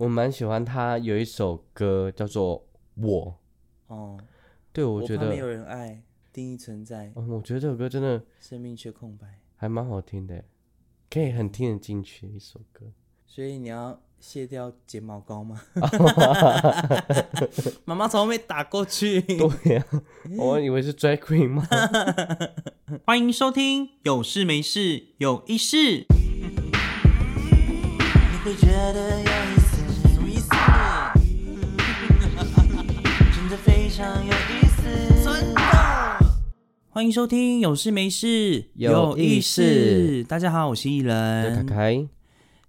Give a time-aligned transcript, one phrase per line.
[0.00, 2.58] 我蛮喜欢他有一首歌叫做
[3.06, 3.38] 《我》，
[3.94, 4.18] 哦，
[4.72, 9.26] 对我觉得我没有人爱，定义存在，嗯，我觉得这首歌真的生命却空白。
[9.56, 10.42] 还蛮好听的，
[11.10, 12.86] 可以很听得进去的一首歌。
[13.26, 15.60] 所以你要卸掉睫毛膏吗？
[17.84, 19.20] 妈妈从后面打过去。
[19.36, 19.84] 对呀、
[20.38, 21.62] 我以为是 drag queen 吗？
[23.04, 26.06] 欢迎收听，有事没事有一事。
[28.32, 29.59] 你会觉得有意思，有
[33.90, 35.60] 常有意思，真的。
[36.90, 42.06] 欢迎收听，有事没事有意思大家好，我是艺人，凯人。
[42.06, 42.08] 凯，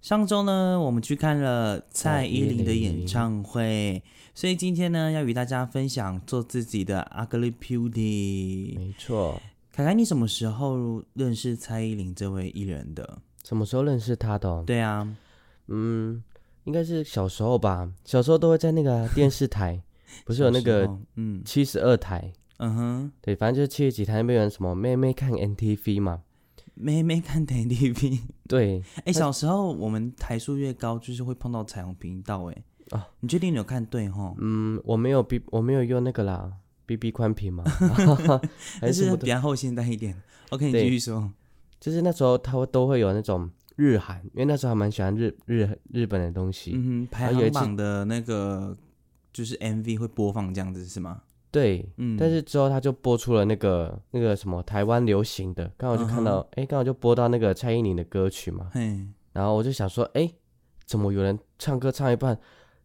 [0.00, 4.02] 上周呢，我们去看了蔡依林的演唱会，
[4.34, 8.76] 所以今天呢，要与大家分享做自己的 Ugly Beauty。
[8.76, 9.40] 没错。
[9.72, 13.18] 凯凯，你什么时候认识蔡依林这位艺人的？
[13.44, 14.64] 什么时候认识他的哦？
[14.66, 15.08] 对啊，
[15.68, 16.22] 嗯，
[16.64, 17.88] 应该是小时候吧。
[18.04, 19.80] 小时候都会在那个电视台，
[20.24, 22.32] 不是有那个嗯七十二台？
[22.58, 26.22] 嗯哼，对，反正就是七十几台那边有什么妹妹看 NTV 嘛。
[26.74, 28.20] 妹妹看 NTV。
[28.48, 32.44] 对，哎、小时候我们台数越高，就是会碰到彩虹频道。
[32.50, 34.36] 哎，啊你确定你有看对吼？
[34.38, 36.52] 嗯，我没有 B，我没有用那个啦
[36.86, 37.64] ，BB 宽屏嘛，
[38.80, 39.14] 还是。
[39.16, 40.20] 比较后现代一点。
[40.50, 41.30] OK，你对继续说。
[41.80, 46.72] 就是那时候他会都会有那种日韩，因为那时候还蛮喜欢日日日本的东西。
[46.74, 48.76] 嗯哼，排行榜的那个
[49.32, 51.22] 就是 MV 会播放这样子是吗？
[51.50, 60.32] 对，嗯，但是之后他就播出了那个那个什么台湾流行的，刚好就看到，哎、刚好就播到那个蔡依林的歌曲嘛，嘿，然后我就想说，哎、
[60.86, 62.38] 怎么有人唱歌唱一半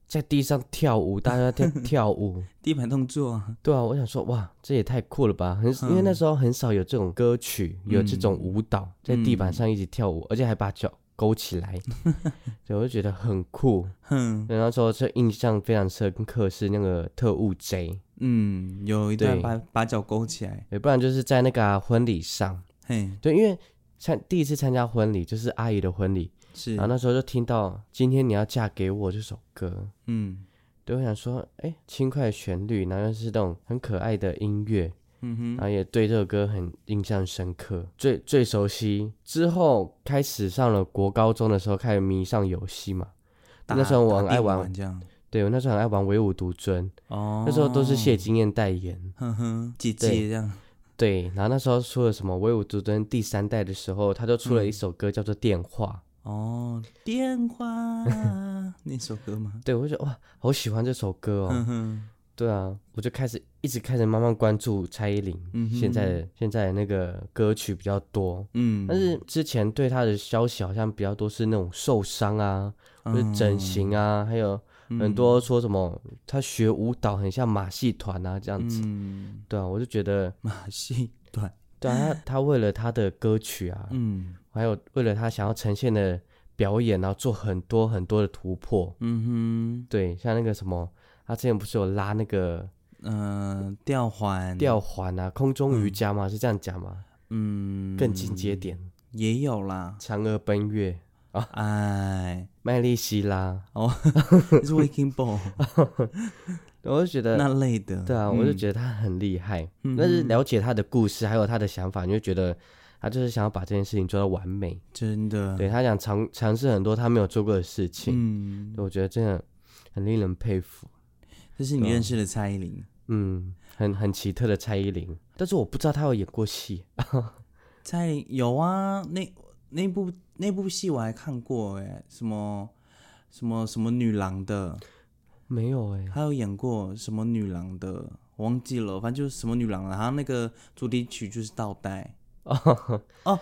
[0.06, 2.44] 在地上跳舞，大家在跳 跳舞？
[2.62, 5.56] 地板动作啊，对啊，我想说，哇，这也太酷了吧！
[5.56, 11.78] 很，因为那时候很少有这种歌曲，有这种舞蹈在地板上一起跳舞，而且还把脚勾起来，
[12.66, 13.86] 对，我就觉得很酷。
[14.04, 19.42] 哼，对那时候这印象非常深刻，是那个特务 J，嗯，有一段对。
[19.42, 23.58] 把把脚勾起来，也不然就是在那个啊、婚礼上，嘿，对，因为
[23.98, 26.76] 参第一次参加婚礼就是阿姨的婚礼，是。
[26.76, 30.46] 然后，那时候就听到《今天你要嫁给我》这首歌，嗯。
[30.86, 34.90] 对我想说，哎，轻快的旋律，然后又是那种很可爱的音乐，
[35.22, 39.12] 嗯哼，然后也对这首歌很印象深刻，最最熟悉。
[39.24, 43.08] 之后开始上了国高中的时候，开始迷上游戏嘛。
[43.68, 48.98] 那时候我很爱玩玩这样，对我那时候很爱玩唯舞独尊，哦，那时候都是谢金燕代言。
[49.18, 50.52] 哼哼，姐对姐这样，
[50.96, 56.02] 对，然后那时候出了什么唯舞独尊第三代的时候，他就出了嗯一首歌叫做《电话》。
[56.30, 57.66] 哦，电话
[58.84, 59.54] 那首歌吗？
[59.64, 61.98] 对，我就觉得哇，好喜欢这首歌哦。
[62.36, 72.74] 对啊，我就开始一直开始慢慢关注蔡依林，嗯现在的现在的那个歌曲比较多，嗯，但是之前对她的消息好像比较多是那种受伤啊，
[73.04, 74.60] 或者整形啊，还有
[74.90, 75.00] 嗯。
[75.00, 78.82] 很多说什么她学舞蹈很像马戏团啊这样子。
[78.86, 84.36] 嗯，对啊，我就觉得，马戏团，对啊，她她为了她的歌曲啊，嗯。
[84.52, 86.20] 还有为了她想要呈现的
[86.56, 88.96] 表演，然后做很多很多的突破。
[89.02, 89.88] 嗯哼。
[89.90, 90.90] 对，像那个什么，
[91.26, 92.68] 她之前不是有拉那个
[93.12, 96.28] 哼，嗯，吊环，吊环啊，空中瑜伽吗？
[96.30, 96.98] 是这样讲吗？
[97.30, 98.80] 嗯，更进阶点，
[99.12, 100.98] 也有啦，嫦娥奔月。
[101.32, 103.62] 啊、哎，麦丽希拉。
[103.74, 103.94] 哦，
[104.64, 105.38] 是 Waking Ball
[106.84, 109.70] 我就觉得，那类的，对啊，我就嗯觉得他很厉害。
[109.84, 109.96] 嗯。
[109.96, 112.58] 但是了解他的故事，还有他的想法，你就觉得
[113.02, 114.80] 他就是想要把这件事情做到完美。
[114.94, 119.44] 真的，对他想尝尝试很多他没有做过的事情，嗯，我觉得真的
[119.92, 120.88] 很令人佩服。
[121.58, 126.86] 这是你认识的蔡依林，嗯，很很奇特的蔡依林，但是我不知道她有演过戏。
[127.84, 129.34] 蔡依林有啊，那
[129.70, 132.70] 那部那部戏我还看过，哎，什么
[133.32, 134.78] 什么什么女郎的，
[135.48, 143.40] 没有哎、她有演过什么女郎的，我忘记了，反正就是什么女郎了，然后那个主题曲就是倒带，哦，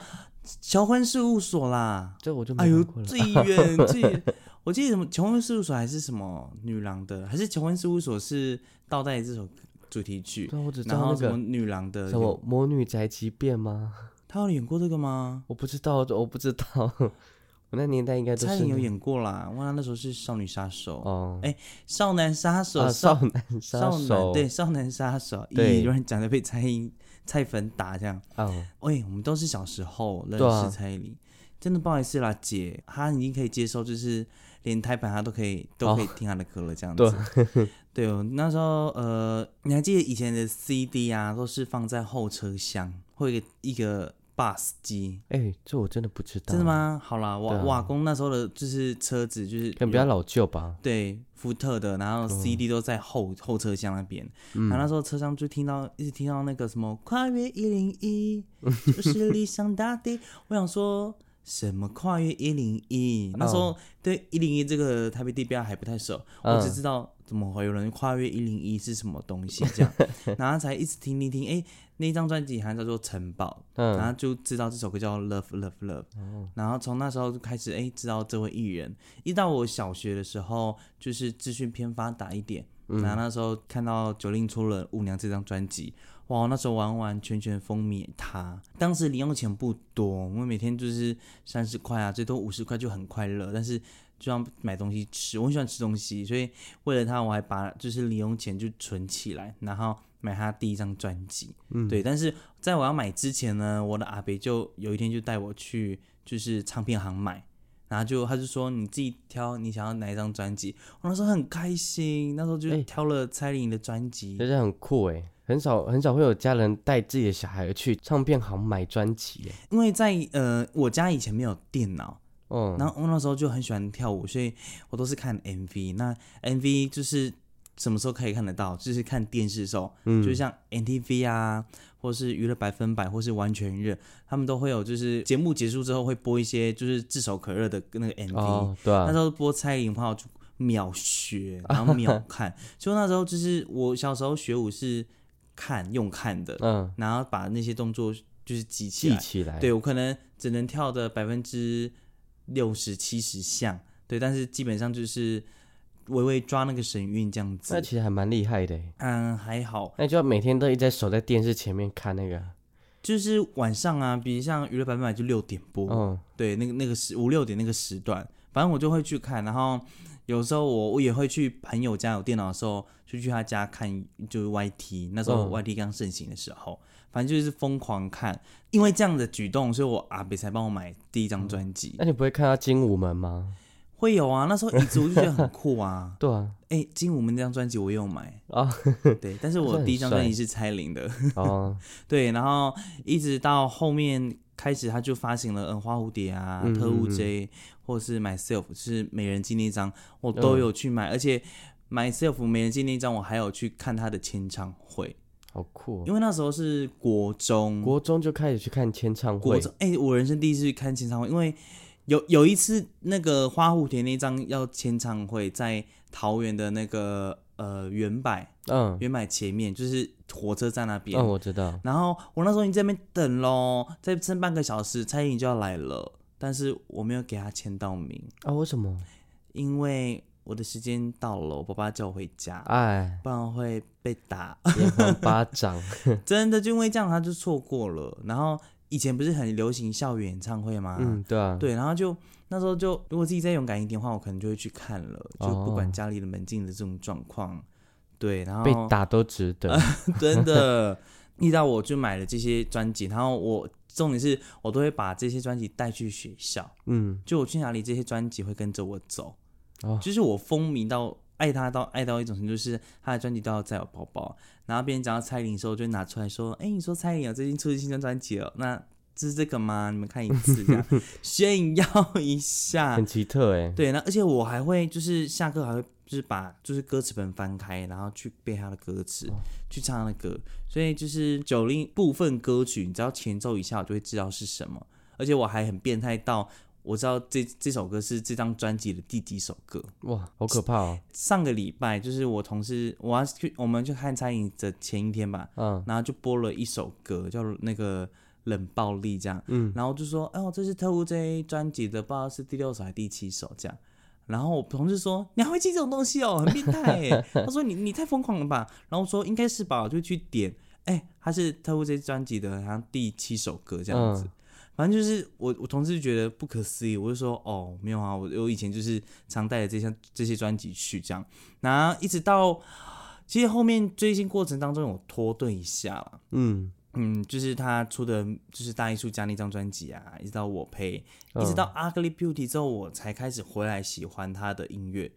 [0.62, 2.84] 求婚事务所啦，这我就哎呦。
[3.04, 4.24] 最远最远，
[4.66, 8.60] 我记得什么求婚事务所还是什么女郎的，还是求婚事务所是
[8.90, 9.48] 倒带这首
[9.90, 13.94] 主题曲，对，我只知然后什么女郎的什么，魔女宅急便吗？
[14.28, 15.44] 她有演过这个吗？
[15.48, 16.66] 我不知道，我不知道。
[17.72, 21.56] 我那年代应该都是蔡依林有演过啦，哇，那时候是少女杀手，哦，哎
[21.88, 26.92] 少男杀手，啊，少少男杀少手男对少男杀手，对咦，有人讲的被蔡依
[27.26, 31.16] 蔡粉打这样，哦，喂，我们都是小时候认对啊识蔡依林，
[31.60, 34.26] 真的不好意思啦，姐，她已经可以接受，就是
[34.66, 37.16] 连台版他都可以都可以听他的歌了，这样子。
[37.34, 46.46] 对对哦，那时候呃，你还记得以前的 CD 啊，都是放在后车厢，会个一个 bus 机，哎，这我真的不知道。
[46.52, 46.66] 真的？
[46.66, 47.00] 吗？
[47.02, 50.76] 好啦，我对啊我阿公那时候的就是车子就是有可能比较老旧吧。
[50.82, 58.44] 对福特的，然后 CD 都在后、后车厢那边，然后那时候车厢就听到一直听到那个什么跨越一零一，
[58.88, 60.20] 就是理想大地。
[60.50, 61.16] 我想说
[61.46, 63.32] 什么跨越一零一？
[63.38, 69.94] 那时候对一零一这个台北地标还不太熟，我只嗯知道怎么会有人跨越一零一是什么东西这样，
[70.38, 71.64] 然后才一直听听听，哎，
[71.98, 76.04] 那张专辑好像叫做《城堡》，然嗯，后就知道这首歌叫《Love Love Love》，
[76.56, 85.94] 然后从那时候就开始哎知道这位艺人，一到我小学的时候，就是资讯偏发达一点，然后那时候看到九令出了《舞娘》这张专辑，
[86.28, 88.62] 哇，那时候完完全全风靡他。
[88.78, 93.82] 当时零用钱不多，我们每天就是三十块啊，最多五十块就很快乐，但是。
[94.18, 96.50] 就要买东西吃，我很喜欢吃东西，所以
[96.86, 101.54] 为了他，我还把就是零用钱就存起来，然后买他第一张专辑。
[101.72, 102.02] 嗯，对。
[102.02, 107.46] 但是在我要买之前呢，我的阿北就有一天就带我去就是唱片行买，
[107.90, 110.74] 然后就他就说你自己挑你想要哪一张专辑。
[111.02, 114.38] 我那时候很开心，那时候就哎挑了蔡依林的专辑。
[114.38, 119.68] 这是很酷哎，很少很少会有家人带自己的小孩去唱片行买专辑哎。
[119.72, 122.20] 因为在呃我家以前没有电脑，
[122.50, 124.54] 嗯，然后我那时候就很喜欢跳舞，所以
[124.90, 125.96] 我都是看 MV。
[125.96, 127.32] 那 MV 就是
[127.78, 128.76] 什么时候可以看得到？
[128.78, 131.66] 就是看电视的时候，嗯就是像 NTV 啊，
[131.98, 133.98] 或是娱乐百分百，或是完全热，
[134.28, 138.38] 他们都会有，就是节目结束之后会播一些就是炙手可热的那个 MV。
[138.40, 140.24] 哦，对啊那时，候播蔡依林的话，我就
[140.58, 142.56] 秒学，然后秒 看。
[142.80, 145.06] 所以那时候就是我小时候学舞是
[145.56, 148.14] 看用看的，嗯，然后把那些动作
[148.46, 149.16] 就是记起来。
[149.16, 149.60] 记起来。
[149.60, 151.92] 对我可能只能跳的百分之
[152.46, 155.44] 六十七十像，对，但是基本上就是
[156.08, 157.82] 微微抓那个神韵这样子那。
[157.82, 158.94] 其实还蛮厉害的哎。
[158.98, 162.42] 嗯，还好，那就要每天都一直在守在电视前面看那个。
[163.02, 169.80] 就是晚上啊，比如像娱乐百分百就六点播，嗯，对，那个那个时五六点那个时段，反正我就会去看，然后
[170.26, 175.52] 有时候我我也会去朋友家有电脑的时候，就去他家看，就是 YT，那时候嗯。
[175.52, 176.80] YT 刚盛行的时候，
[177.12, 178.40] 反正就是疯狂看，
[178.72, 181.96] 因为这样的举动，所以我阿北才帮我买第一张专辑。
[181.98, 183.54] 那你不会看到精武门吗？
[183.98, 186.14] 会有啊，那时候一直我就觉得很酷啊。
[186.20, 188.42] 对啊，哎、精武门那张专辑我也有买。
[188.50, 188.70] 啊，
[189.22, 192.76] 对，但是我第一张专辑是蔡琳的，哦， 对，然后
[193.06, 197.50] 一直到后面开始他就发行了嗯花蝴蝶啊、嗯特务 J
[197.86, 199.92] 或是 Myself 是美人计那张，
[200.22, 201.42] 我都有去买，而且
[201.90, 205.16] Myself 美人计那张我还有去看他的签唱会，
[205.54, 206.04] 好酷哦。
[206.08, 211.54] 因为那时候是国中，国中就开始去看签唱会，国中，哎、我人生第一次去看签唱会，因为
[212.06, 221.20] 有有一次那个花蝴蝶那张要签唱会，在桃园的那个呃原百嗯，原百前面，就是火车站那边。
[221.20, 228.98] 嗯，我知道，然后我那时候已经在那边等喽，再剩半个小时，蔡依林就要来了，但是我没有给她签到名，啊，为什么？
[229.54, 234.58] 因为我的时间到了，我爸爸叫我回家，哎，不然会被打。
[235.22, 235.82] 巴掌，
[236.26, 238.18] 真的就因为这样，他就错过了。
[238.26, 238.60] 然后
[238.90, 240.98] 以前不是很流行校园演唱会吗？
[241.00, 242.16] 嗯，对啊，对，然后就
[242.56, 247.62] 那时候就如果自己再勇敢一点的话，我可能就会去看了，就不管哦家里的门禁的这种状况。
[248.18, 249.78] 对，然后被打都值得。
[250.18, 250.98] 真的，
[251.40, 259.36] 遇到我就买了这些专辑，然后我重点是我都会把这些专辑带去学校，嗯，就我去哪里，这些专辑会跟着我走，
[259.84, 261.18] 哦就是我风靡到。
[261.38, 264.38] 爱他到爱到一种程度，就是他的专辑都要在我包包。
[264.66, 268.82] 然后别人讲到蔡依林的时候，我就拿出来说：“哎、你说蔡依林啊，最近出了新张专辑了，那
[269.16, 269.90] 这是这个吗？
[269.92, 270.86] 你们看一次，这样
[271.24, 271.86] 炫耀
[272.20, 273.70] 一下。”很奇特哎。
[273.76, 279.28] 对，那而且我还会就是下课还会就是把就是歌词本翻开，然后去背他的歌词，
[279.70, 280.38] 去唱他的歌。
[280.68, 284.86] 所以就是九零部分歌曲，你只要前奏一下，我就会知道是什么。
[285.18, 286.48] 而且我还很变态到
[286.84, 289.82] 我知道这这首歌是这张专辑的第几首歌。
[290.02, 291.00] 哇，好可怕哦。
[291.14, 298.08] 上个礼拜就是我同事我要去我们去看餐饮的前一天吧，嗯，然后就播了一首歌叫那个
[298.46, 303.78] 冷暴力这样，嗯，然后就说，哎呦，这是特务 J 专辑的，不知道是第六首还是第七首这样。
[304.26, 314.24] 然后我同事说：“你还会记这种东西哦，很变态哎。” 他说：“你你太疯狂了吧？”然后我说：“应该是吧。”我就去点，哎，他是特务 J 专辑的，好像第七首歌这样子。
[314.24, 314.32] 嗯
[314.76, 321.24] 反正就是我我同事就觉得不可思议，我就说：“哦，没有啊，我我以前就是常带着这些这些专辑去这样。”
[321.62, 322.60] 然后一直到
[323.26, 326.20] 其实后面追星过程当中有拖顿一下了。
[326.32, 335.12] 嗯，嗯，就是他出的就是大艺术家那张专辑啊，一直到我配，嗯一直到 Ugly Beauty 之后，我才开始回来喜欢他的音乐。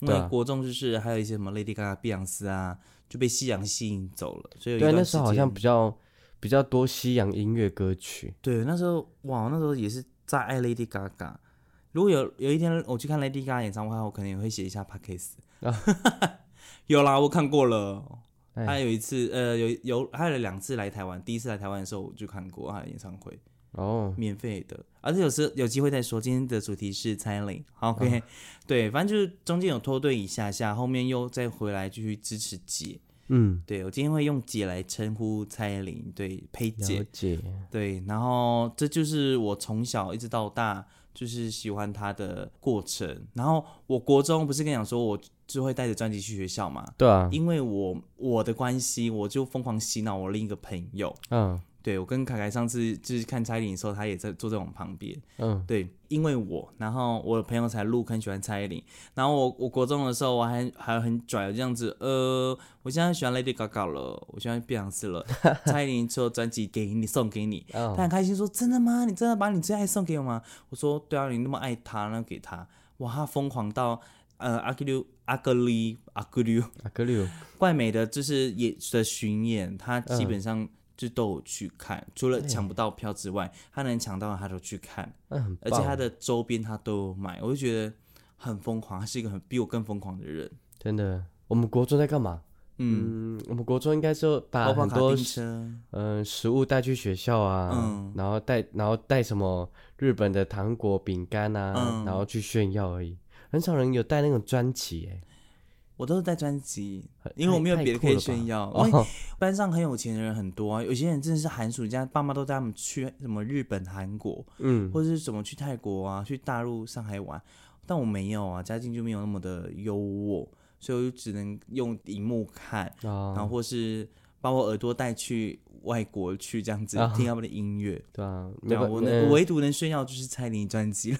[0.00, 2.76] 因为国中就是还有一些什么 Lady Gaga、碧昂斯啊，
[3.08, 5.96] 就被夕阳吸引走了，所以对，段那时候好像比较
[6.40, 8.34] 比较多西洋音乐歌曲。
[8.42, 11.36] 对，那时候哇，那时候也是在爱 Lady Gaga。
[11.92, 15.72] 如果有有一天我去看 Lady Gaga 演唱会，我可能也会写一下 p a c k a s e
[16.88, 18.04] 有啦，我看过了。
[18.54, 23.38] 还有一次，呃，有有他有两次来台湾，第一次来台湾的时候我就看过他的演唱会。
[23.72, 26.20] 哦，免费的，而且有时有机会再说。
[26.20, 28.22] 今天的主题是蔡依林，OK，
[28.68, 33.00] 对，反正就是中间有脱队一下下，后面又再回来继续支持姐。
[33.26, 43.26] 嗯，对我今天会用姐来称呼蔡依林，对，佩姐，姐，对，然后这就是我从小一直到大就是喜欢他的过程。
[43.32, 46.86] 然后我国中不是跟你讲说，我就会带着专辑去学校嘛？
[46.96, 51.14] 对啊，因为我我的关系，我就疯狂洗脑我另一个朋友。
[51.30, 51.60] 嗯。
[51.84, 55.14] 对，我跟凯凯上次就是看蔡依林的时候，他也在坐在我们旁边。
[55.36, 58.82] 嗯，对，因为我，然后我的朋友才入坑喜欢蔡依林。
[59.12, 61.94] 然后我我国中的时候，我还还很拽这样子。
[62.00, 65.22] 呃，我现在喜欢 Lady Gaga 了，我喜欢碧昂斯了。
[65.66, 69.04] 蔡依林出专辑给你送给你，他很开心说：“真的吗？
[69.04, 72.66] 你真的把你最爱送给我吗？”我说：“对啊，你那么爱他，那给他。”
[72.98, 74.00] 哇，他疯狂到
[74.38, 77.26] 呃阿格溜阿格里阿格溜阿格溜
[77.58, 80.68] 怪美的，就是也的巡演，他基本上。
[80.96, 87.92] 就都有去看，除了抢不到票之外，他能抢到他都去看，而且他的周边他都有买，我就觉得
[88.36, 90.48] 很疯狂，他是一个很比我更疯狂的人。
[90.78, 92.42] 真的，我们国中在干嘛？
[92.78, 95.16] 嗯，我们国中应该说把很多
[95.90, 103.18] 嗯食物带去学校啊，然后带然后带什么日本的糖果饼干啊，然后去炫耀而已，
[103.54, 105.20] 很少人有带那种专辑哎。
[105.96, 108.68] 我都是带专辑，因为我没有别的可以炫耀。
[108.84, 109.04] 因为
[109.38, 117.40] 班上很有钱的人很多啊，有些人真的是寒暑假爸妈都带他们去什么日本、韩国，嗯，或者是怎么去泰国啊、去大陆、上海玩。
[117.86, 120.48] 但我没有啊，家境就没有那么的优渥，
[120.80, 124.08] 所以我就只能用荧幕看，然后或是
[124.40, 128.02] 把我耳朵带去外国去这样子听他们的音乐。
[128.12, 131.16] 对啊，对啊，我能唯独能炫耀就是蔡琳专辑。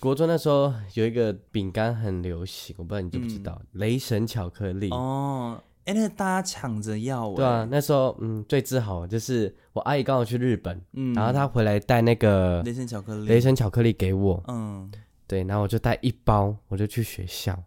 [0.00, 4.88] 国中那时候有一个饼干很流行，我不知道你知不知道，雷神巧克力。
[4.90, 14.90] 哦，哎，那个大家抢着要，对啊，那时候嗯最自豪就是我阿姨刚好去日本，嗯，然后她回来带那个雷神巧克力，雷神巧克力给我，嗯，
[15.26, 17.62] 对，然后我就带一包，我就去学校。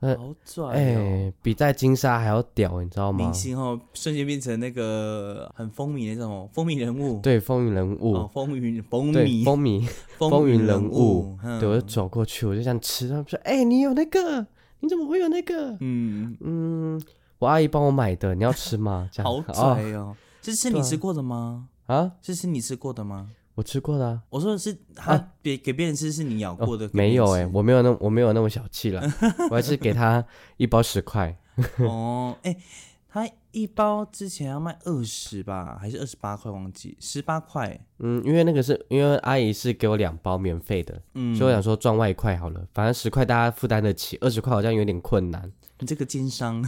[0.00, 3.18] 好拽哎，比在金沙还要屌，你知道吗？
[3.18, 7.20] 明星哦，瞬间变成那个很风靡那种风靡人物。
[7.20, 9.88] 对，风云人物，风云风靡，风靡，
[10.18, 11.38] 风云人物。
[11.58, 14.46] 对，我就走过去，我就想吃，他们说：“哎，你有那个？
[14.80, 17.02] 你怎么会有那个？”嗯嗯，
[17.38, 19.08] 我阿姨帮我买的，你要吃吗？
[19.10, 20.14] 这样好拽哦！
[20.42, 21.68] 这是你吃过的吗？
[21.86, 23.30] 啊，这是你吃过的吗？
[23.56, 26.88] 我吃过的，我说的是他别给别人吃，是你咬过的。
[26.92, 29.02] 没有哎，我没有那我没有那么小气了，
[29.50, 30.22] 我还是给他
[30.58, 31.34] 一包十块。
[31.80, 32.54] 哦，哎，
[33.08, 36.52] 他一包之前要卖二十吧，还是二十八块？
[36.52, 37.80] 忘记十八块。
[38.00, 45.50] 嗯，因为那个是因为阿姨是给我两包免费的，嗯，所以我想说赚外快好了，反正十块大家负担得起，二十块好像有点困难。
[45.78, 46.62] 你这个奸商。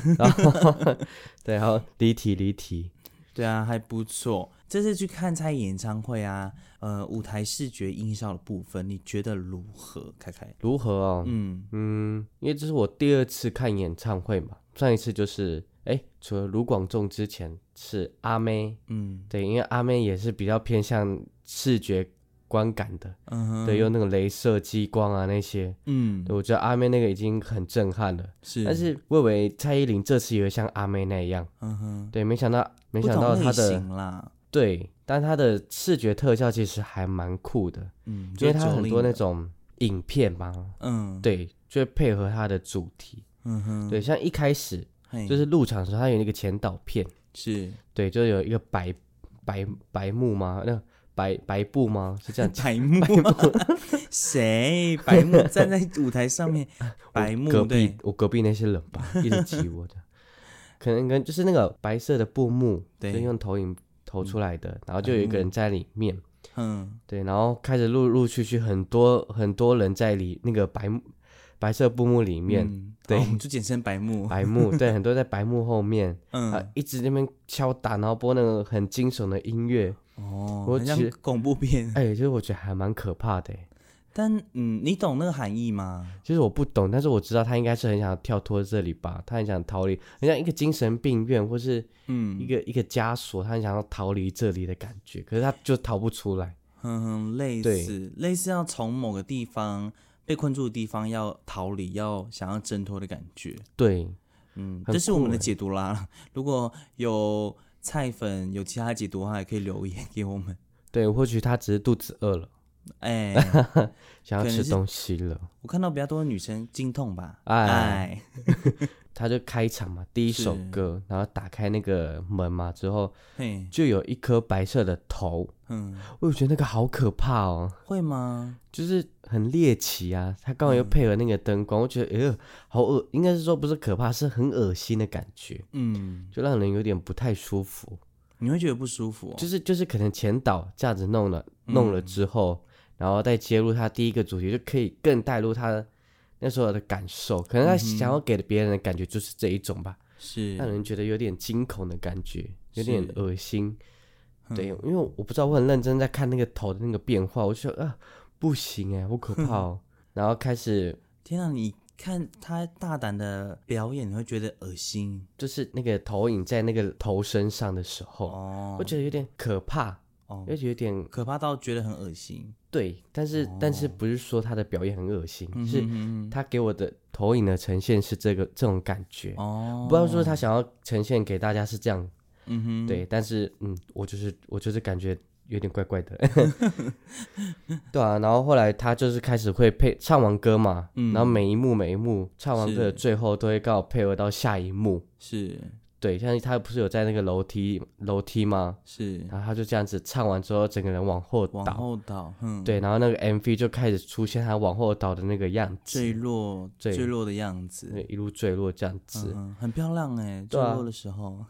[1.45, 2.91] 对，然后离题离题。
[3.39, 4.51] 对啊，还不错。
[4.69, 6.53] 这次去看蔡演唱会啊。
[6.81, 10.13] 呃，舞台视觉音效的部分，你觉得如何？
[10.19, 11.25] 凯凯如何哦？
[11.27, 22.09] 嗯嗯，因为这是我第二次看演唱会嘛，上一次就是哎，除了卢广仲之前是阿妹，嗯，对，因为阿妹也是比较偏向视觉
[22.49, 34.33] 观感的，嗯，对，用那个镭射激光啊那些，嗯，我觉得阿妹那个已经很震撼了，是，但是我以为蔡依林这次也会像阿妹那样，嗯哼，对，没想到没想到她的。
[34.51, 39.47] 对，但她的视觉特效其实还蛮酷的，嗯，因为它很多那种
[39.81, 44.83] 影片嘛，嗯，对，就配合它的主题，嗯哼，对，像一开始
[45.29, 47.71] 就是入场的时候，它有那个前导片，是。
[47.93, 48.95] 对，就有一个白
[49.45, 50.63] 白白幕吗？
[50.65, 50.81] 那
[51.19, 52.17] 白白布吗？
[52.25, 53.05] 是这样，白幕，
[54.09, 54.97] 谁？
[55.05, 56.65] 白幕站在舞台上面，
[57.13, 59.95] 白幕，隔壁我隔壁那些人吧，一直挤我的，
[60.79, 63.77] 可能跟就是那个白色的布幕，对，用投影。
[64.11, 66.19] 投出来的，然后就有一个人在里面，
[66.57, 70.89] 嗯，对，然后开始陆陆续续很多很多人在里那个白
[71.59, 72.67] 白色布幕里面，
[73.07, 83.55] 对，就简称白幕，白幕， 对，很多在白幕后面，嗯，啊，一直那边敲打，然后播那个很惊悚的音乐，哦，我其实恐怖片，哎，其实我觉得还蛮可怕的。
[84.13, 86.11] 但嗯，你懂那个含义吗？
[86.25, 96.57] 其实我不懂，但是我知道他应该是很想跳脱这里吧，他很想逃离，很像一个精神病院或是嗯一个一个枷锁，他很想要逃离这里的感觉，可是他就逃不出来。
[96.83, 99.93] 嗯，类似类似要从某个地方
[100.25, 103.55] 被困住的地方要逃离，要想要挣脱的感觉。
[103.77, 104.09] 对，
[104.57, 106.09] 嗯，这是我们的解读啦。
[106.33, 110.57] 如果有菜粉有其他解读的话，也可以留言给我们。
[110.91, 112.49] 对，或许他只是肚子饿了，
[113.01, 113.35] 哎，
[114.25, 115.41] 想要吃东西了。
[115.63, 117.41] 我看到比较多的女生经痛吧？
[117.45, 118.23] 哎哎，
[119.15, 128.59] 他就开场嘛，第一首歌，然后打开那个门嘛，之后嘿，就有一颗白色的头，嗯，我觉得那个好可怕哦，会吗？
[128.71, 130.37] 就是很猎奇啊。
[130.43, 132.35] 他刚好又配合那个灯光，我觉得哎呦
[132.69, 137.99] 好恶，应该是说不是可怕，是很恶心的感觉，嗯，就让人有点不太舒服。
[138.41, 139.35] 你会觉得不舒服、哦？
[139.37, 142.65] 就是就是可能前导这样子弄了弄了之后，
[142.99, 145.83] 然后再接入他第一个主题，就可以更带入他
[146.41, 147.41] 那时候的感受。
[147.41, 153.75] 可能他想要给别人的感觉就是这一种吧，是让人觉得有点惊恐的感觉，有点恶心。
[154.55, 157.99] 对，因为我不知道，我很认真在看那个头的那个变化，我就觉得啊，
[158.39, 159.81] 不行哎，好可怕哦。
[160.15, 161.51] 然后开始天啊！
[161.53, 172.55] 你看他大胆的表演，你会觉得恶心就是那个投影在那个头身上的时候，哦我觉得有点可怕，哦，而且有点可怕到觉得很恶心。
[172.71, 179.35] 对，但是、但是不是说他的表演很恶心，嗯是他给我的投影的呈现是这个这种感觉。
[179.39, 182.07] 哦，不知道说他想要呈现给大家是这样，
[182.47, 185.17] 嗯哼，对，但是嗯，我就是我就是感觉
[185.49, 186.15] 有点怪怪的
[187.91, 188.19] 对啊。
[188.19, 191.15] 然后后来他就是开始会配唱完歌嘛，嗯。
[191.15, 195.59] 然后每一幕每一幕唱完歌的最后都会刚好配合到下一幕，是
[196.01, 198.77] 对，像他不是有在那个楼梯楼梯吗？
[198.85, 209.33] 是然后他就这样子唱完之后，整个人往后往倒，后倒，嗯，，对，然后那个 MV 就开始出现他往后倒的那个样子，坠落对坠落的样子，对，一路坠落这样子。
[209.35, 211.45] 嗯，很漂亮哎，坠落的时候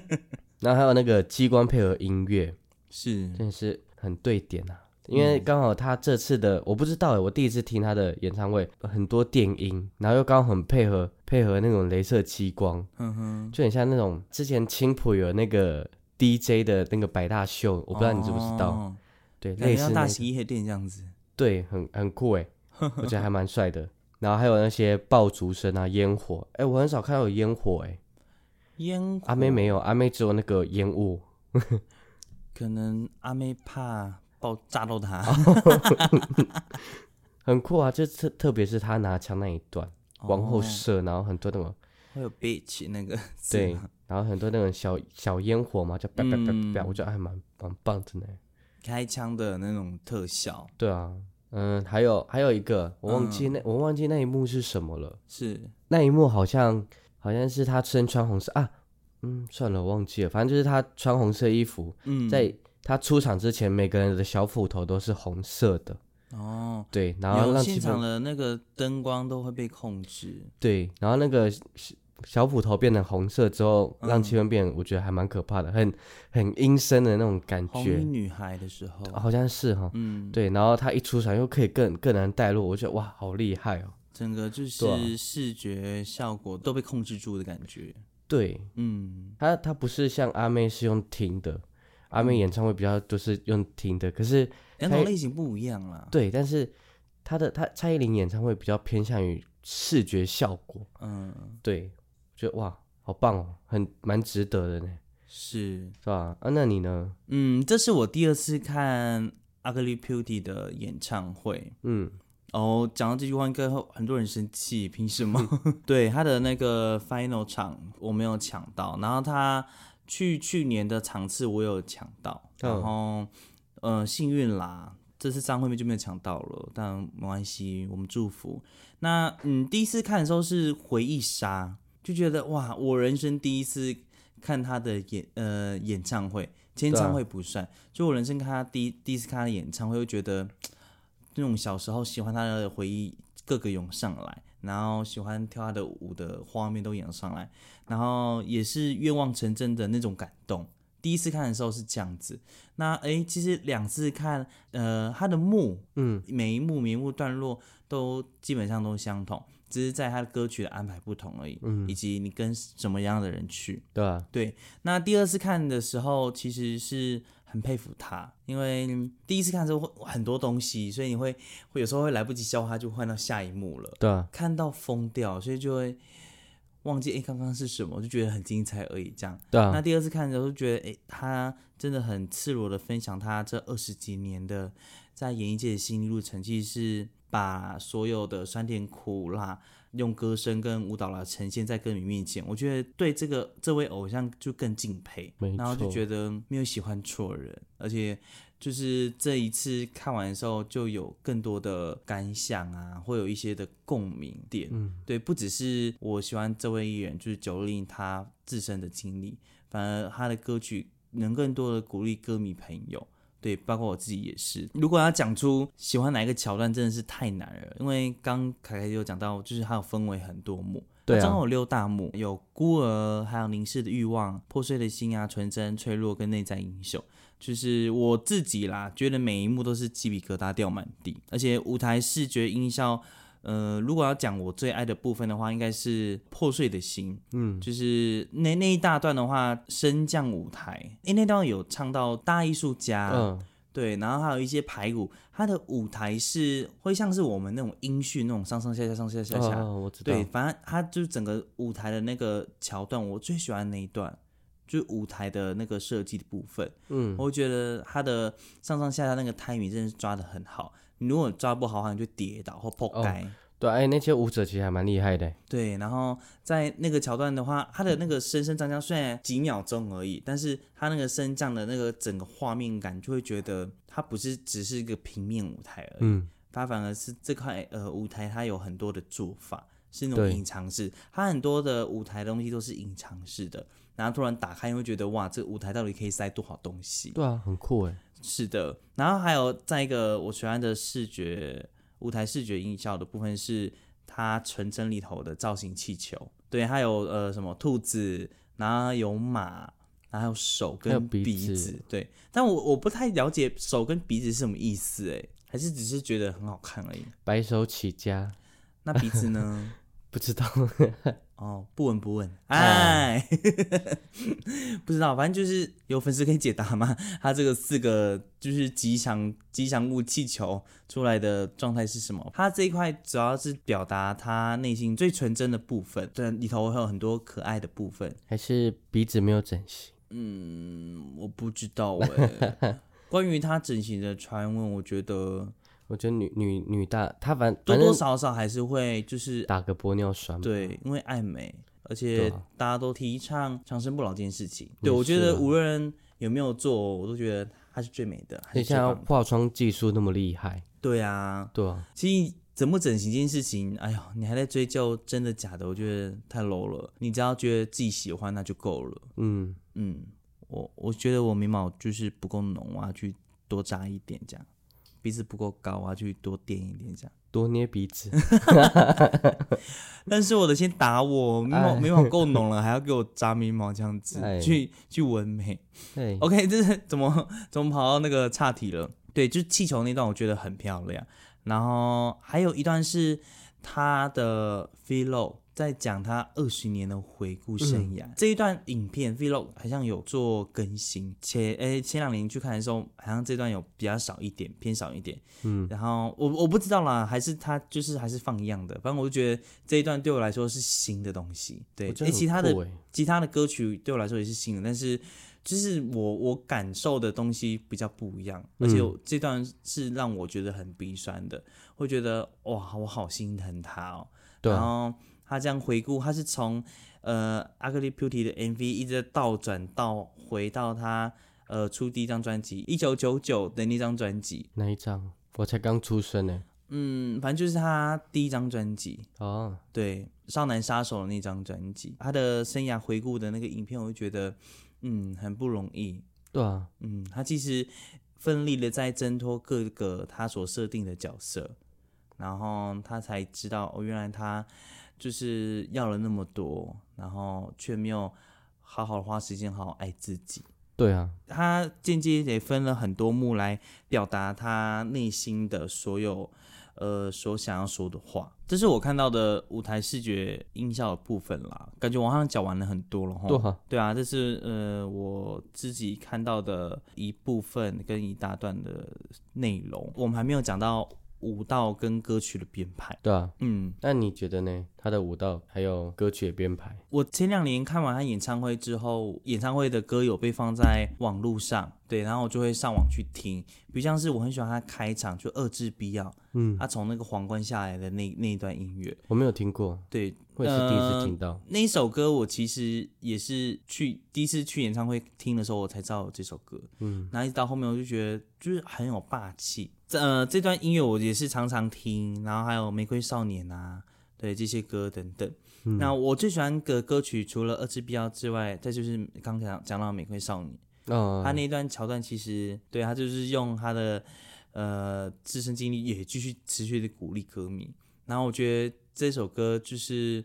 [0.60, 2.54] 然后还有那个机关配合音乐，
[2.90, 4.80] 是真的是很对点啊。
[5.08, 18.70] 因为刚好他这次的我不知道哎，我第一次听他的演唱会，很多电音，然后又刚好很配合配合那种镭射激光，嗯哼，就很像那种之前青浦有那个 DJ 的那个百大秀，我不知道你知不知道？
[18.70, 18.96] 哦。
[19.38, 21.04] 对，类似那个洗衣店这样子，
[21.36, 22.46] 对，很很酷哎，
[22.96, 23.88] 我觉得还蛮帅的。
[24.18, 27.98] 然后还有那些爆竹声啊、烟火，哎，我很少看到有烟火哎，
[28.78, 29.26] 烟火。
[29.26, 31.20] 阿妹没有，阿妹只有那个烟雾。
[32.54, 35.22] 可能阿妹怕爆炸到他，
[37.44, 37.92] 很酷啊！
[37.92, 39.88] 就特特别是他拿枪那一段，
[40.26, 40.62] 往后哦。
[40.62, 41.74] 射，然后很多那种
[42.14, 43.18] 会有 bitch 那个
[43.50, 48.26] 对，然后很多那种小小烟火嘛，就叭叭叭叭叭，嗯我觉得还蛮蛮棒的呢。
[48.82, 50.66] 开枪的那种特效。
[50.76, 51.12] 对啊，
[51.50, 53.30] 嗯，还有还有一个，我忘嗯。
[53.30, 55.18] 记那、我忘记那一幕是什么了。
[55.26, 55.60] 是。
[55.88, 56.86] 那一幕好像
[57.18, 58.70] 好像是他身穿红色啊，
[59.22, 62.28] 嗯，算了，我忘记了，反正就是他穿红色衣服，嗯。
[62.28, 65.96] 在他出场之前，每个人的小斧头都是红色的，
[66.32, 71.64] 哦，对，然后让现场的那个灯光都会被控制，对，然后那个小
[72.24, 75.92] 小斧头变成红色之后，让嗯气氛变，我觉得还蛮可怕的，很
[76.30, 79.90] 很阴森的那种感红衣觉，女孩的时候，好像是哈。
[79.94, 83.92] 嗯，对，然后她一出场又可以更更难带入，我觉得哇，好厉害哦。
[84.12, 87.94] 整个就是视觉效果都被控制住的感觉，
[88.26, 91.60] 对嗯，他，他不是像阿妹是用听的，
[92.08, 96.72] 阿妹演唱会比较都是用听的，可是两种类型不一样啦，对，但是
[97.24, 101.90] 他的他蔡依林演唱会比较偏向于视觉效果，嗯，对，
[102.36, 106.36] 觉得哇，好棒哦，很蛮值得的呢，是，是吧？
[106.40, 107.12] 啊，那你呢？
[107.28, 111.72] 嗯，这是我第二次看 Ugly Beauty 的演唱会。
[111.82, 112.10] 嗯，
[112.52, 115.40] 哦，讲到这句话，应该很多人生气，凭什么？
[115.84, 119.66] 对他的那个 final 场我没有抢到，然后他
[120.06, 123.26] 去去年的场次我有抢到，嗯然后
[123.80, 128.62] 呃幸运啦，这次张惠妹就没有抢到了，但没关系，我们祝福。
[129.00, 133.94] 那嗯，第一次看的时候是回忆杀，就觉得哇，我人生第一次
[134.40, 140.48] 看他的演呃演唱会，签唱会不算，就我人生看他第一第一次看他的演唱会，会觉得
[141.34, 147.50] 那种小时候喜欢他的回忆各个涌上来，然后喜欢跳他的舞的画面都涌上来，
[147.86, 150.66] 然后也是愿望成真的那种感动。
[151.06, 152.36] 第一次看的时候是这样子，
[152.74, 159.40] 那诶，其实两次看，呃，他的幕，嗯，每一幕每一幕段落都基本上都相同，
[159.70, 163.84] 只是在他的歌曲的安排不同而已，嗯，以及你跟什么样的人去。
[163.92, 171.32] 对啊，对，那第二次看的时候，其实是很佩服他，因为第一次看的时候会很多东西，所以你会
[171.68, 175.96] 会有时候会来不及消化，就换到下一幕了，对啊，看到疯掉，所以就会
[176.86, 179.12] 忘记哎刚刚是什么，我就觉得很精彩而已。
[179.16, 184.72] 这样，对啊，那第二次看的时候，就觉得哎他真的很赤裸的分享他这二十几年的
[185.12, 189.60] 在演艺界的心路历程，其实是把所有的酸甜苦辣。
[189.92, 198.18] 用歌声跟舞蹈来呈现在歌迷面前，我觉得对这个这位偶像就更敬佩，然后就觉得没有喜欢错人，而且
[198.58, 209.36] 就是这一次看完的时候就有更多的感想啊，会有一些的共鸣点，嗯，对，不只是我喜欢这位艺人，就是九令他自身的经历，
[209.68, 213.06] 反而他的歌曲能更多的鼓励歌迷朋友。
[213.38, 214.68] 对，包括我自己也是。
[214.72, 217.76] 如果要讲出喜欢哪一个桥段，真的是太难了。
[217.78, 227.02] 因为刚凯凯有讲到，就是它有分为很多幕，对，总共有六大幕，有孤儿，还有凝视的欲望、破碎的心啊、纯真、脆弱跟内在英雄。
[227.38, 233.00] 就是我自己啦，觉得每一幕都是鸡皮疙瘩掉满地，而且舞台视觉音效。
[233.42, 237.16] 呃，如果要讲我最爱的部分的话，应该是破碎的心。
[237.32, 243.40] 嗯，就是那那一大段的话，升降舞台，哎，那段有唱到大艺术家，嗯，
[243.76, 250.14] 对，然后还有一些排舞，它的舞台是会像是我们那种音序那种上上下下上下下下，我知道。
[250.14, 254.18] 对，反正它就是整个舞台的那个桥段，我最喜欢那一段，
[254.66, 256.72] 就是舞台的那个设计的部分。
[256.88, 260.72] 嗯，我觉得它的上上下下那个 timing 真的是抓的很好。
[260.96, 263.30] 你如果抓不好的话，你就跌倒或破盖。
[263.58, 265.32] 对，哎，那些舞者其实还蛮厉害的。
[265.48, 276.00] 对，然后在那个桥段的话，他的那个升升降降虽然几秒钟而已，但是他那个升降的那个整个画面感，就会觉得它不是只是一个平面舞台而已。
[276.00, 280.92] 嗯，它反而是这块呃舞台，它有很多的做法，是那种隐藏式。
[281.10, 287.12] 它很多的舞台东西都是隐藏式的，然后突然打开，你会觉得哇，这个舞台到底可以塞多少东西？
[287.12, 287.96] 对啊，很酷哎。
[288.20, 291.66] 是的，然后还有再一个我喜欢的视觉。
[292.00, 293.72] 舞台视觉音效的部分是
[294.06, 299.60] 它纯真里头的造型气球，对，它有呃什么兔子，然后有马，
[300.10, 307.04] 然后还有手跟鼻子，对，但我我不太了解手跟鼻子是什么意思，哎，还是只是觉得很好看而已。
[307.24, 308.32] 白手起家，
[308.82, 309.72] 那鼻子呢？
[310.10, 310.44] 不知道。
[311.36, 313.28] 哦，不闻不问，哎，
[314.86, 316.96] 不知道，反正就是有粉丝可以解答吗？
[317.20, 322.32] 他这个四个就是吉祥吉祥物气球出来的状态是什么？
[322.34, 328.16] 他这一块主要是表达他内心最纯真的部分，对，里头会有很多可爱的部分。
[328.24, 329.92] 还是鼻子没有整形？
[330.10, 332.80] 嗯，我不知道哎。
[333.10, 335.52] 关于他整形的传闻，我觉得。
[335.88, 344.68] 我觉得女女女大，她反多多少少还是会就是打个玻尿酸，对，因为爱美，而且大家都提倡长生不老这件事情。
[344.82, 348.42] 对，我觉得无论有没有做，我都觉得她是最美的。
[348.52, 351.86] 你像化妆技术那么厉害，对啊，对啊。
[351.94, 356.92] 其实整不整形这件事情，哎呀，你还在追究真的假的，我觉得太 low 了。
[356.98, 359.02] 你只要觉得自己喜欢，那就够了。
[359.18, 360.02] 嗯嗯，
[360.48, 363.14] 我我觉得我眉毛就是不够浓啊，去
[363.46, 364.44] 多扎一点这样。
[365.06, 368.10] 鼻子不够高啊，去多垫一点这样，多捏鼻子。
[370.10, 375.56] 但是我的先打我，眉毛眉毛够浓了， 还要给我扎眉毛这样子，去去纹眉。
[376.18, 378.90] OK，这是怎么怎么跑到那个岔题了？
[379.14, 381.06] 对，就是气球那段，我觉得很漂亮。
[381.44, 383.20] 然后还有一段是
[383.62, 385.36] 他的 feel。
[385.56, 395.18] 在讲他二十年的回顾生涯这一段影片，vlog 好像有做更新，前诶前两年去看的时候，好像这段有比较少一点，偏少一点。
[395.44, 401.62] 嗯，然后我我不知道啦，还是他就是还是放一样的，反正我就觉得这一段对我来说是新的东西。
[401.74, 402.54] 对，诶，其他的
[402.92, 405.00] 其他的歌曲对我来说也是新的，但是
[405.42, 411.42] 就是我我感受的东西比较不一样，而且这段是让我觉得很鼻酸的，
[411.76, 414.06] 会觉得哇，我好心疼他哦。
[414.42, 414.92] 然后。
[415.26, 416.62] 他这样回顾，他是从
[417.00, 421.12] 呃《Ugly Beauty》的 MV 一直倒转到回到他
[421.48, 424.48] 呃出第一张专辑一九九九的那张专辑。
[424.54, 425.12] 哪一张？
[425.36, 426.42] 我才刚出生呢。
[426.68, 429.56] 嗯，反正就是他第一张专辑哦。
[429.72, 434.34] 对，《少男杀手》的那张专辑，他的生涯回顾的那个影片，我就觉得
[434.80, 436.02] 嗯很不容易。
[436.32, 437.66] 对啊，嗯，他其实
[438.16, 441.56] 奋力的在挣脱各个他所设定的角色，
[442.16, 444.46] 然后他才知道哦，原来他。
[444.98, 448.10] 就是要了那么多，然后却没有
[448.60, 450.44] 好好花时间好好爱自己。
[450.76, 456.30] 对啊，他间接也分了很多幕来表达他内心的所有，
[456.74, 458.30] 呃，所想要说的话。
[458.46, 463.26] 这是我看到的舞台视觉音效的部分啦，感觉网上讲完了很多了哈。
[463.26, 468.86] 对啊，对啊，这是呃我自己看到的一部分跟一大段的
[469.32, 469.90] 内容。
[469.96, 470.86] 我们还没有讲到
[471.20, 472.98] 舞蹈跟歌曲的编排。
[473.02, 474.66] 对啊，嗯，那你觉得呢？
[474.78, 476.76] 他的舞蹈还有歌曲的编排？
[476.90, 483.42] 我前两年看完他演唱会之后，演唱会的歌有被放在网络上，对，然后我就会上网去听。
[483.72, 492.12] 比如像是我很喜欢他开场就遏制必要，嗯，他从那个皇冠下来的那那一段音乐，我没有听过，对，我也是第一次听到那一首歌。
[492.12, 499.72] 我其实也是去第一次去演唱会听的时候，我才知道这首歌，嗯，然后一直到后面我就觉得就是很有霸气。
[499.92, 503.82] 呃，这段音乐我也是常常听，然后还有《玫瑰少年》啊，
[504.16, 505.30] 对这些歌等等。
[505.78, 510.58] 那我最喜欢的歌曲除了《二次必要》之外，再就是刚才讲到《玫瑰少年》。
[510.94, 511.22] 哦。
[511.24, 514.02] 他那一段桥段其实对他就是用他的
[514.52, 517.72] 呃自身经历也继续持续的鼓励歌迷。
[518.06, 520.24] 然后我觉得这首歌就是。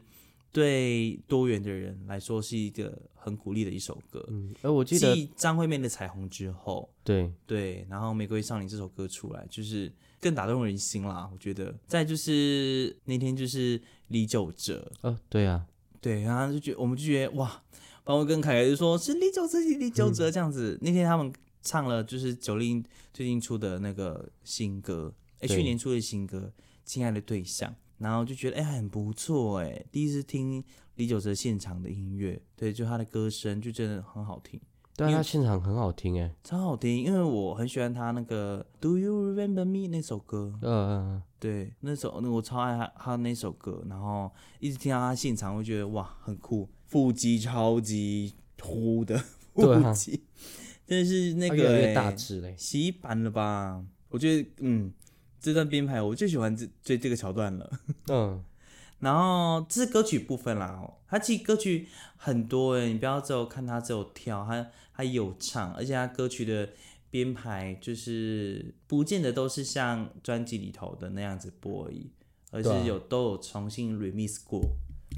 [0.52, 4.26] 对多元的人来说是一个很鼓励的一首歌。
[4.30, 11.30] 嗯，而我记得张惠妹的《彩虹》之后，对对，然后《玫瑰少年》这首歌出来，就是更打动人心啦。
[11.32, 15.66] 我觉得，再就是那天就是李玖哲，哦，对啊，
[16.02, 17.64] 对，然后就觉我们就觉得哇，
[18.04, 20.78] 包括跟凯凯就说是李玖哲，李玖哲这样子。
[20.82, 22.84] 那天他们唱了就是九零
[23.14, 26.52] 最近出的那个新歌，哎，去年出的新歌
[26.84, 27.72] 《亲爱的对象》。
[28.02, 30.64] 然后就觉得哎很不错哎，第一次听
[30.96, 34.60] 李玖哲现场的音乐，对，就他的歌声就真的很好听。
[34.98, 40.54] 对，他现场很好听哎，超好听，因为我很喜欢他那个 Do You Remember Me 那首歌。
[40.62, 49.18] 嗯嗯嗯，对，那首那我超爱他他那首歌，然后一直听到他现场，会觉得哇很酷，腹肌超级凸的
[49.56, 50.24] 腹肌，
[50.86, 53.84] 真的是那个大只嘞，洗衣板了吧？
[54.10, 54.92] 我觉得嗯。
[55.42, 57.72] 这段编排我最喜欢这这这个桥段了，
[58.10, 58.44] 嗯，
[59.00, 66.70] 然后这是歌曲部分啦，它其实歌曲很多诶，你不要只有看它只有跳，它它有唱，而且它歌曲的
[67.10, 72.12] 编排就是不见得都是像专辑里头的那样子播而已，
[72.52, 74.62] 而是有都有重新 remix 过，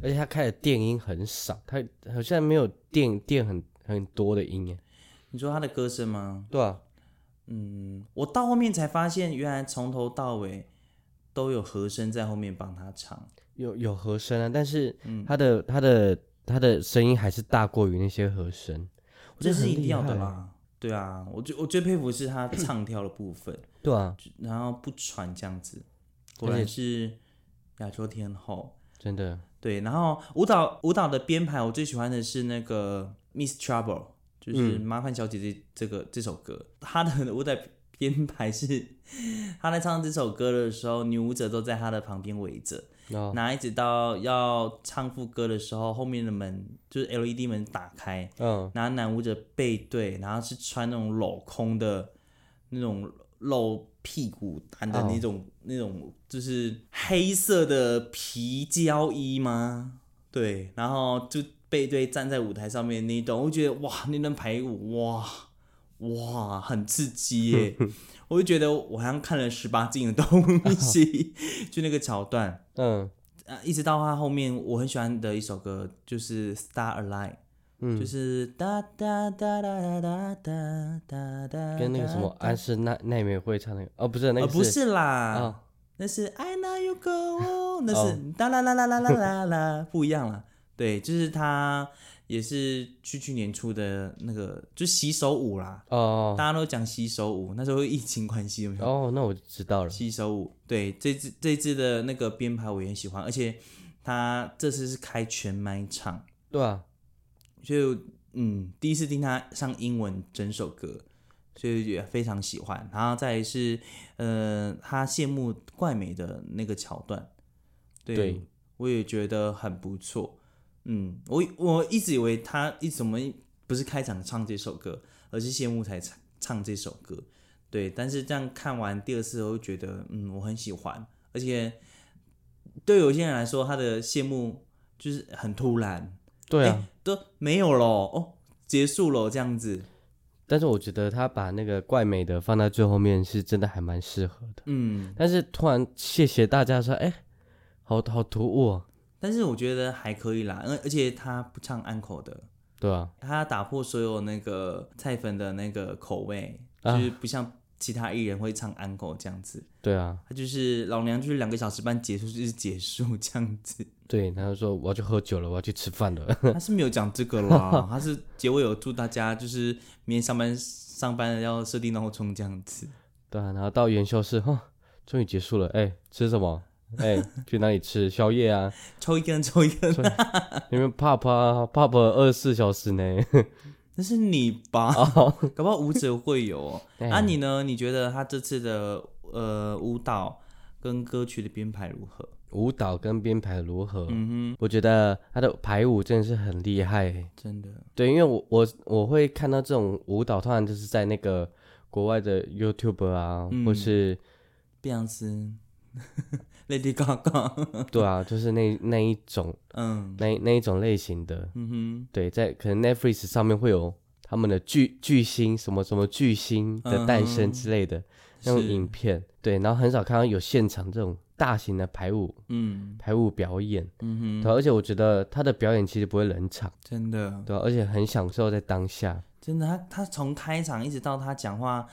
[0.02, 1.84] 而且他开的电音很少，他
[2.14, 4.80] 好像没有电电很很多的音耶，
[5.32, 6.46] 你说他的歌声吗？
[6.50, 6.80] 对啊。
[7.48, 10.68] 嗯，我到后面才发现，原来从头到尾
[11.34, 14.96] 都有和声在后面帮他唱，有有和声啊，但是
[15.28, 18.88] 他的他的他的声音还是大过于那些和声，
[19.40, 20.50] 这是一定要的啦。
[20.80, 25.82] 对啊，我最我最佩服是他唱跳的部分， 对啊，然后不喘这样子，
[26.38, 27.18] 果然是
[27.80, 29.40] 亚洲天后，真的。
[29.60, 34.08] 对，然后舞蹈舞蹈的编排，我最喜欢的是那个 Miss Trouble。
[34.46, 37.56] 就是麻烦小姐姐这个这首歌，她的 舞蹈
[37.98, 38.86] 编排是，
[39.62, 42.84] 她在唱这首歌的时候，女舞者都在她的旁边围着，
[43.34, 52.10] 那一直到要唱副歌的时候，后面的门就是 LED 门打开，嗯，然后男舞者背对，然后是穿那种镂空的
[52.68, 60.02] 那种露屁股蛋的那种那种，就是黑色的皮胶衣吗？
[60.30, 61.40] 对，然后就。
[61.74, 65.26] 背对站在舞台上面那一段，我觉得哇，那段排舞哇
[65.98, 67.76] 哇很刺激耶！
[68.30, 70.44] 我就觉得我好像看了十八禁的东
[70.78, 71.34] 西，
[71.72, 73.10] 就那个桥段，嗯。
[73.48, 77.30] 啊，一直到他后面，我很喜欢的一首歌就是《Star Align》，
[77.80, 85.60] 嗯，就是哒哒哒哒哒哒哒哒，跟那个什么安室奈奈美惠唱那个哦，不是那个，不是啦，
[85.98, 90.44] 那是 I Know You Go，那是哒啦啦啦啦啦啦啦，不一样了。
[90.76, 91.88] 对，就是他
[92.28, 95.84] 也是去去年出的那个，就洗手舞啦。
[95.90, 98.86] 哦，大家都讲洗手舞，那时候疫情关系有没有？
[98.86, 99.90] 哦，那我知道了。
[99.90, 103.56] 洗手舞，对，这支这支的那个编排我也很喜欢，而且
[104.04, 106.84] 他这次是开全麦唱，对啊，
[107.62, 107.96] 就
[108.34, 111.02] 嗯，第一次听他上英文整首歌，
[111.56, 112.90] 所以也非常喜欢。
[112.92, 113.80] 然后再是
[114.18, 117.30] 呃，他羡慕怪美的那个桥段，
[118.04, 118.42] 对
[118.78, 120.40] 我也觉得很不错。
[120.86, 123.18] 嗯，我我一直以为他一怎么
[123.66, 127.18] 不是开场唱这首歌，而是谢幕才唱唱这首歌。
[127.70, 131.08] 对，但是这样看完第二次，我就觉得嗯，我很喜欢。
[131.32, 131.74] 而且
[132.86, 134.66] 对有些人来说，他的谢幕
[135.00, 136.16] 就是很突然，
[136.48, 138.34] 对啊，都没有了哦，
[138.68, 139.82] 结束了这样子。
[140.46, 144.64] 但是我觉得他把那个怪美的放在最后面，是真的还蛮适合的。
[144.66, 147.12] 嗯，但是突然谢谢大家说，哎，
[147.84, 148.82] 好好突兀。
[149.24, 152.44] 但是我觉得还可以啦，而而且他不唱安口的，
[152.78, 169.72] 对啊，他打破所有那个菜粉的那个口味，就是不像其他艺人会唱安口这样子，对啊，他就是老娘就是两个小时半结束就是结束这样子，对，他就说我要去喝酒了，我要去吃饭了，他是没有讲这个啦， 他是结尾有祝大家就是
[170.04, 172.90] 明天上班上班要设定闹钟这样子，
[173.30, 174.64] 对啊，然后到元宵是哈。
[175.06, 176.64] 终于结束了，哎，吃什么？
[176.98, 178.72] 哎，去哪里吃宵夜啊？
[179.00, 179.94] 抽一根，抽一根。
[180.72, 183.04] 因为怕怕二十四小时呢。
[183.96, 184.92] 那是你吧？
[185.54, 186.82] 搞不好舞者会有。
[187.12, 187.62] 啊，你呢？
[187.64, 190.42] 你觉得他这次的呃舞蹈
[190.82, 192.28] 跟歌曲的编排如何？
[192.50, 194.08] 舞蹈跟编排如何？
[194.10, 197.70] 嗯哼，我觉得他的排舞真的是很厉害，真的。
[197.96, 201.48] 对，因为我我我会看到这种舞蹈，通常就是在那个
[201.92, 204.18] 国外的 YouTube 啊，或是
[204.82, 205.52] 碧昂斯。
[206.70, 217.52] Lady Gaga，对啊，就是那那一种，嗯，那那一种类型的，嗯哼，对，在可能 Netflix 上面会有他们的巨巨星什么什么巨星的诞生。
[217.52, 218.02] 之类的
[218.46, 231.88] 那种影片，对，然后很少看到有现场这种大型的排舞，嗯，排舞表演，嗯哼，对，而且我觉得他的表演其实不会冷场，真的，对，而且很享受在当下，真的，他他从开场一直到他讲话。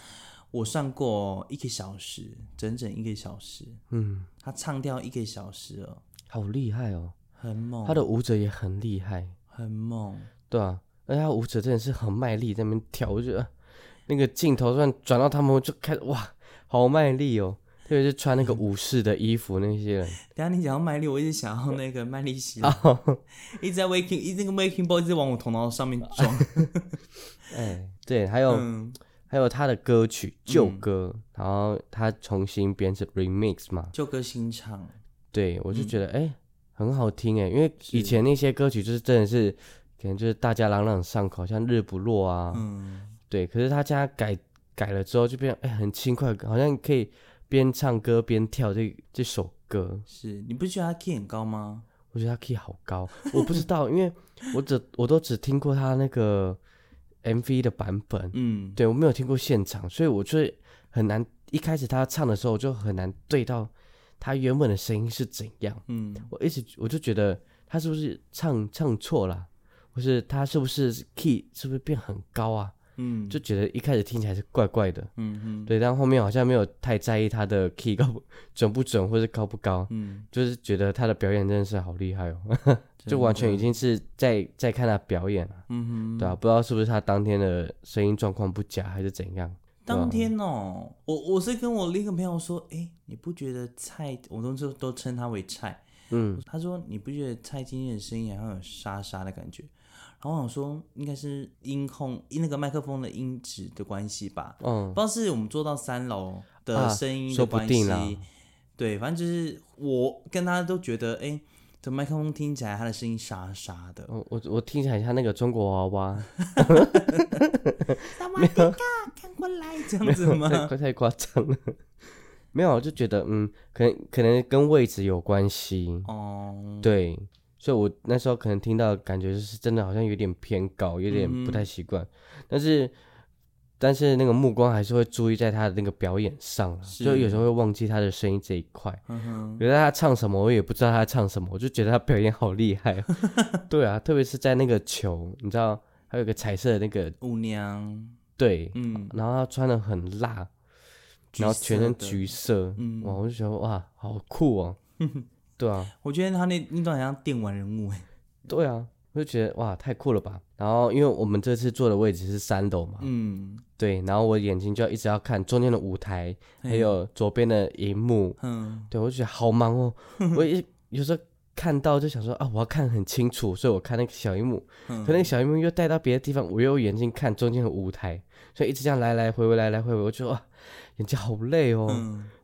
[0.52, 3.64] 我算过一个小时，整整一个小时。
[3.90, 5.98] 嗯，他唱掉一个小时哦，
[6.28, 7.86] 好厉害哦，很猛。
[7.86, 10.20] 他的舞者也很厉害，很猛。
[10.48, 13.46] 对啊，而且他舞者真的是很卖力在那边跳，我觉得
[14.06, 16.32] 那个镜头转转到他们就开始哇，
[16.66, 20.08] 好卖力哦，特别是穿那个武士的衣服那些人。
[20.34, 22.60] 等下你讲到卖力，我一直想要那个麦力西，
[23.60, 26.38] 一直在 waking，一那个 waking ball 一直往我头脑上面撞。
[27.54, 28.58] 哎，对，还有。
[29.32, 34.88] 还有他的歌曲旧歌，然后他重新编成 remix 嘛，旧歌新唱，
[35.30, 36.34] 对我就觉得哎
[36.72, 39.52] 很好听哎，因为以前那些歌曲就是真的是
[40.02, 44.36] 可能就是大家朗朗上口，像日不落啊，嗯，对，可是他家改
[44.74, 47.08] 改了之后就变哎很轻快，好像可以
[47.48, 50.00] 边唱歌边跳这这首歌。
[50.04, 51.84] 是你不觉得他 key 很高吗？
[52.10, 54.12] 我觉得他 key 好高，我不知道，因为
[54.56, 56.58] 我只我都只听过他那个。
[57.22, 60.38] MV 的版本，嗯，对我没有听过现场，所以我就
[60.90, 61.24] 很难。
[61.50, 63.68] 一开始他唱的时候，我就很难对到
[64.18, 65.82] 他原本的声音是怎样。
[65.88, 69.46] 嗯，我一直我就觉得他是不是唱唱错了，
[69.92, 72.72] 或是他是不是 key 是不是变很高啊？
[73.00, 75.02] 嗯，就觉得一开始听起来是怪怪的。
[75.16, 78.06] 嗯嗯，对，但后面好像没有太在意他的 key 高
[78.54, 79.86] 准不准，或是高不高。
[79.90, 82.38] 嗯，就是觉得他的表演真的是好厉害哦。
[83.06, 89.50] 就完全已经是在在看他表演了，嗯哼，对啊，不知道是不是他当天的声音状况不佳还是怎样。
[89.86, 99.64] 当天哦，我我是跟我另一个朋友说，哎，你不觉得菜，我都都都称他为蔡，嗯，他说你不觉得蔡今天的声音好像有沙沙的感觉？
[100.22, 108.18] 然后我想说，应该是音控那个麦克风的音质的关系吧，嗯，不知道是我们坐到三楼的声音的关系，
[108.76, 111.40] 对，反正就是我跟他都觉得，哎。
[111.82, 114.04] 这麦克风听起来，他的声音沙沙的。
[114.06, 116.22] 我我我听起来像那个中国娃娃。
[118.18, 118.70] 萨瓦迪卡，
[119.16, 120.46] 看过来这样子吗？
[120.68, 121.56] 太太夸张了。
[122.52, 125.88] 没有，我就觉得嗯，可能可能跟位置有关系。
[126.06, 126.78] 哦。
[126.82, 127.18] 对，
[127.58, 132.06] 所以我那时候可能听到感觉就是真的好像有点偏高，有点不太习惯。
[132.48, 132.90] 但是。
[133.82, 138.92] 但是那个目光还是会注意在他的那个表演上，就有时候会忘记他的声音这一块。
[139.58, 143.02] 觉得他唱什么，我也不知道他唱什么，我就觉得他表演好厉害。
[143.70, 148.06] 对啊，特别是在那个球，你知道，还有个彩色的那个舞娘。
[148.36, 150.46] 对，嗯，然后他穿的很辣，
[151.36, 154.76] 然后全身橘色，嗯，哇，我就觉得哇，好酷哦。
[155.56, 158.02] 对啊，我觉得他那那段好像电玩人物哎。
[158.48, 158.86] 对啊。
[159.12, 160.40] 我就觉得哇，太酷了吧！
[160.56, 169.92] 然后因为我们这次坐的位置是三楼嘛，嗯，对，然后我眼睛就要一直要看中间的舞台，还有左边的荧幕，嗯，对我就觉得好忙哦。
[170.38, 171.20] 我一有时候
[171.56, 178.22] 看到就想说啊，我要看很清楚，所以我看那个小荧幕，可那个小荧幕又带到别的地方，我又眼睛看中间的舞台，
[178.54, 180.40] 所以一直这样来来回回来来回回，我觉得哇，
[181.00, 181.88] 眼睛好累哦。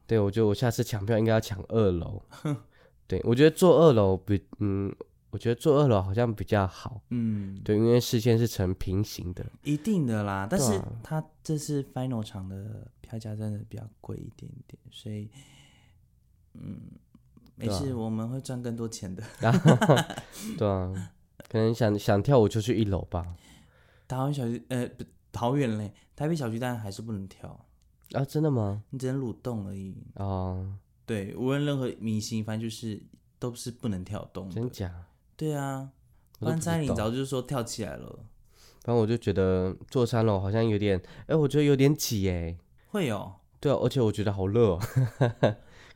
[0.06, 2.20] 对，我觉得我下次抢票应该要抢二楼。
[3.06, 4.92] 对，我觉得坐二楼比嗯。
[5.30, 10.46] 我觉得坐二楼好像比较好，嗯，对，因为视线是成平行的，一定的啦。
[10.48, 15.28] 但是它这次 final 场的票价真的比较贵一点点，所以，
[16.54, 16.80] 嗯，
[17.54, 19.22] 没事，我们会赚更多钱的。
[20.56, 21.12] 对啊，
[21.50, 23.36] 可能想想跳舞就去一楼吧。
[24.08, 27.65] 台湾小区，呃，不，桃园嘞，台北小区当然还是不能跳
[28.12, 28.82] 啊，真的吗？
[28.90, 29.94] 你只能蠕动而已。
[30.14, 33.02] 哦，对，无论任何明星，反正就是
[33.38, 34.48] 都是不能跳动。
[34.50, 34.92] 真假？
[35.36, 35.90] 对啊，
[36.38, 38.18] 关蔡琳早就是说跳起来了。
[38.82, 42.56] 反正我就觉得坐三楼好像有点，哎，我觉得有点挤哎。
[42.88, 43.34] 会哦。
[43.58, 44.80] 对啊，而且我觉得好热，哦，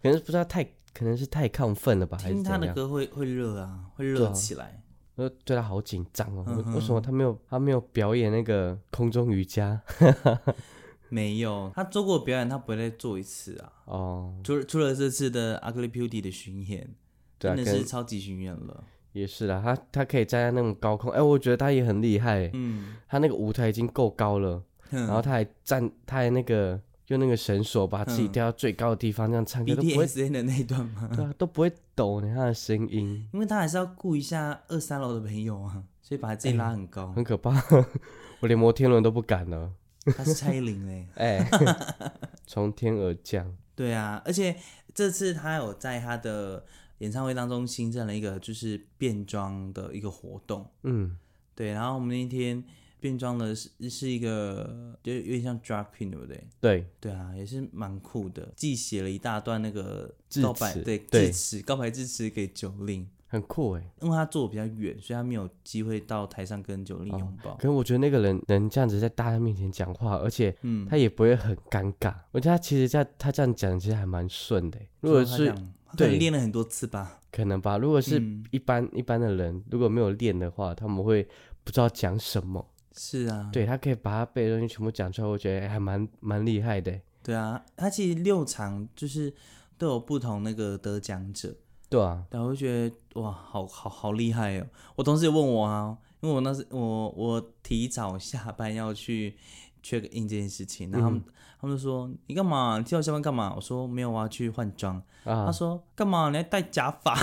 [0.02, 4.82] 可能不知道太，可能是太亢奋了吧，还是听他的歌会会热啊，会热起来。
[5.14, 6.44] 我对他好紧张哦，
[6.74, 9.80] 为什么他没有他没有表演那个空中瑜伽？
[11.10, 13.72] 没有，他做过表演，他不会再做一次啊。
[13.84, 16.94] 哦，除了除了这次的 Ugly Beauty 的巡演，
[17.38, 18.84] 真的是超级巡演了。
[19.12, 22.48] 也是啦，他他可以站在那种高空，哎，我觉得他也很厉害。
[22.52, 31.10] 嗯，他那个舞台已经够高了，然后他还站，他还那个用那个绳索把自己吊到最高的地方，这样唱歌都不会的那一段吗？
[31.12, 33.28] 对啊，都不会抖呢，他的声音。
[33.32, 37.60] 因为他还是要顾一下二三楼的朋友啊，所以把自己拉很高，很可怕。
[38.38, 39.72] 我连摩天轮都不敢了。
[40.16, 41.48] 他是蔡依林嘞， 哎，
[42.46, 43.56] 从天而降。
[43.74, 44.56] 对啊，而且
[44.94, 46.64] 这次他有在他的
[46.98, 50.70] 演唱会当中新增了一个就是变装的一个活动。
[50.82, 51.16] 嗯，
[51.54, 51.72] 对。
[51.72, 52.62] 然后我们那天
[52.98, 56.46] 变装的是是一个，就有点像 drag queen，对不对？
[56.60, 58.52] 对，对啊，也是蛮酷的。
[58.54, 63.08] 既写了一大段那个告白，对，致辞，告白致辞给九令。
[63.30, 67.54] 很酷哎，因为他坐比较远，所以他没有机会到台上跟九令拥抱。
[67.54, 72.12] 可是我觉得那个人能这样子在大家面前讲话，而且嗯他也不会很尴尬。
[72.32, 74.80] 我觉得他其实在他这样讲其实还蛮顺的。
[74.98, 75.54] 如果是
[75.96, 77.78] 对练了很多次吧，可能吧。
[77.78, 78.20] 如果是
[78.50, 81.22] 一般一般的人，如果没有练的话，他们会
[81.62, 82.66] 不知道讲什么。
[82.92, 87.00] 是啊，对他可以把他背的东西全部讲出来，我觉得还蛮蛮厉害的。
[87.22, 89.32] 对啊，他其实六场就是
[89.78, 91.54] 都有不同那个得奖者。
[91.90, 94.66] 对啊，但我就觉得哇，好好好厉害哦！
[94.94, 99.34] 我同事也问我啊，因为我那时我我提早下班要去
[99.82, 101.24] check in 这件事情，然后他们
[101.60, 103.52] 他们就说你干嘛你提早下班干嘛？
[103.56, 105.02] 我说没有，我要去换装。
[105.24, 106.30] 他说干嘛？
[106.30, 107.14] 你还戴假发，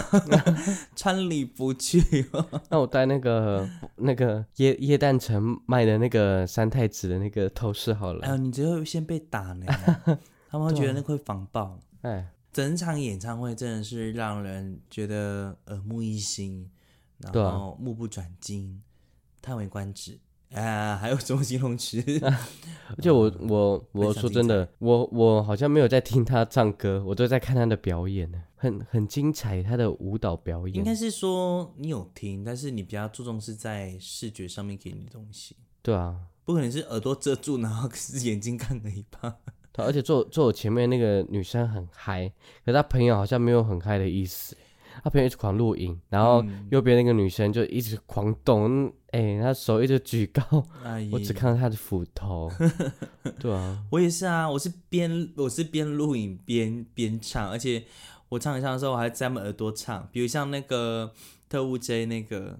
[0.97, 1.99] 穿礼服去？
[2.69, 8.25] 那我戴那个那个叶叶诞城卖的那个三太子的那个头饰好了。
[8.25, 9.65] 哎呦，你只会先被打呢，
[10.51, 11.79] 他们会觉得那会防爆。
[12.01, 12.27] 哎。
[12.57, 16.67] 整场演唱会真的是让人觉得耳目一新，
[17.19, 18.81] 然后目不转睛，
[19.43, 20.17] 叹为观止
[20.53, 20.97] 啊！
[20.97, 22.03] 还有什么形容词？
[22.23, 30.77] 而且我我我说真的，我我好像没有在听他唱歌，我都在看他的表演呢，很很精彩，他的舞蹈表演。
[30.77, 35.55] 应该是说你有听，但是你比较注重是在视觉上面给你的东西。
[35.83, 39.05] 对啊，不可能是耳朵遮住，然后 是眼睛看了一
[39.77, 39.87] 半。
[39.87, 42.29] 而且坐坐我前面那个女生很嗨，
[42.65, 44.57] 可她朋友好像没有很嗨的意思。
[45.03, 50.43] 他朋友一直狂录影，然后右边那个女生就一直狂动，哎，她手一直举高，
[51.11, 52.51] 我只看到她的斧头。
[53.39, 57.83] 对啊，我也是啊，我是边我是边录影边边唱，而且
[58.29, 61.13] 我唱一唱的时候，我还在他们耳朵唱，比如像那个。
[61.49, 62.57] 特务 J 那个，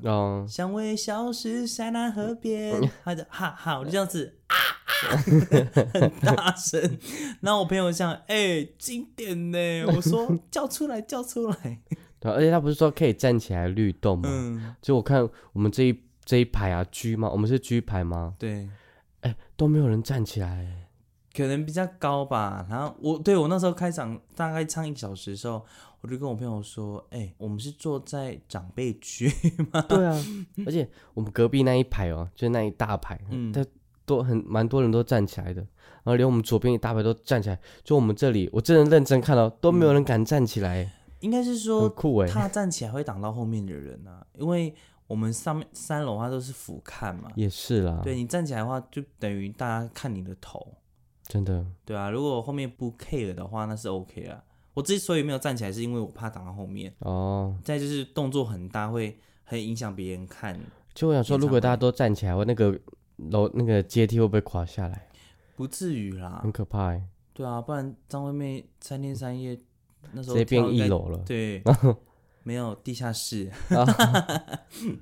[0.47, 5.17] 香味消失塞纳河边，他就哈哈，我就这样子啊啊，
[5.93, 6.97] 很大声。
[7.41, 11.81] 然后我朋友像，哎，经典呢， 我说叫出来，叫出来。
[12.19, 14.29] 对，而且他不是说可以站起来律动吗？
[14.31, 14.75] 嗯。
[14.81, 17.29] 就我看我们这一这一排啊，G 吗？
[17.29, 18.35] 我们是 G 排吗？
[18.39, 18.69] 对。
[19.21, 20.87] 哎，都没有人站起来，
[21.35, 22.65] 可能比较高吧。
[22.69, 25.65] 然后我对我那时候开场大概唱一小时的时候。
[26.01, 29.31] 我就跟我朋友说：“哎，我们是坐在长辈区
[29.71, 30.15] 吗？”对啊，
[30.65, 33.65] 而且我们隔壁那一排哦，就是那一大排，嗯，他
[34.05, 37.59] 多很蛮多人都站起来的，然后连我们左边一大排都站起来。
[37.83, 40.91] 就我们这里，我真的认真看到都没有人敢站起来。
[41.19, 44.73] 应该是说酷哎，他站起来会挡到后面的人啊，因为
[45.07, 47.31] 我们上面三楼它都是俯瞰嘛。
[47.35, 50.75] 也是啦，对你站起来的话，就等于大家看你的头。
[51.23, 51.65] 真的。
[51.83, 54.43] 对啊，如果后面不 care 的话，那是 OK 啊。
[54.77, 57.57] 我之所以没有站起来，是因为我怕挡到后面哦。
[57.63, 60.55] 再就是动作很大，会很影响别人看。
[60.93, 62.79] 就我想说，如果大家都站起来，我那个
[63.15, 65.07] 楼那个阶梯会不会垮下来？
[65.55, 67.01] 不至于啦，很可怕哎。
[67.33, 69.59] 对啊，不然张惠妹三天三夜
[70.11, 71.17] 那时候直接变一楼了。
[71.25, 71.63] 对，
[72.43, 73.51] 没有地下室，
[74.71, 74.99] 直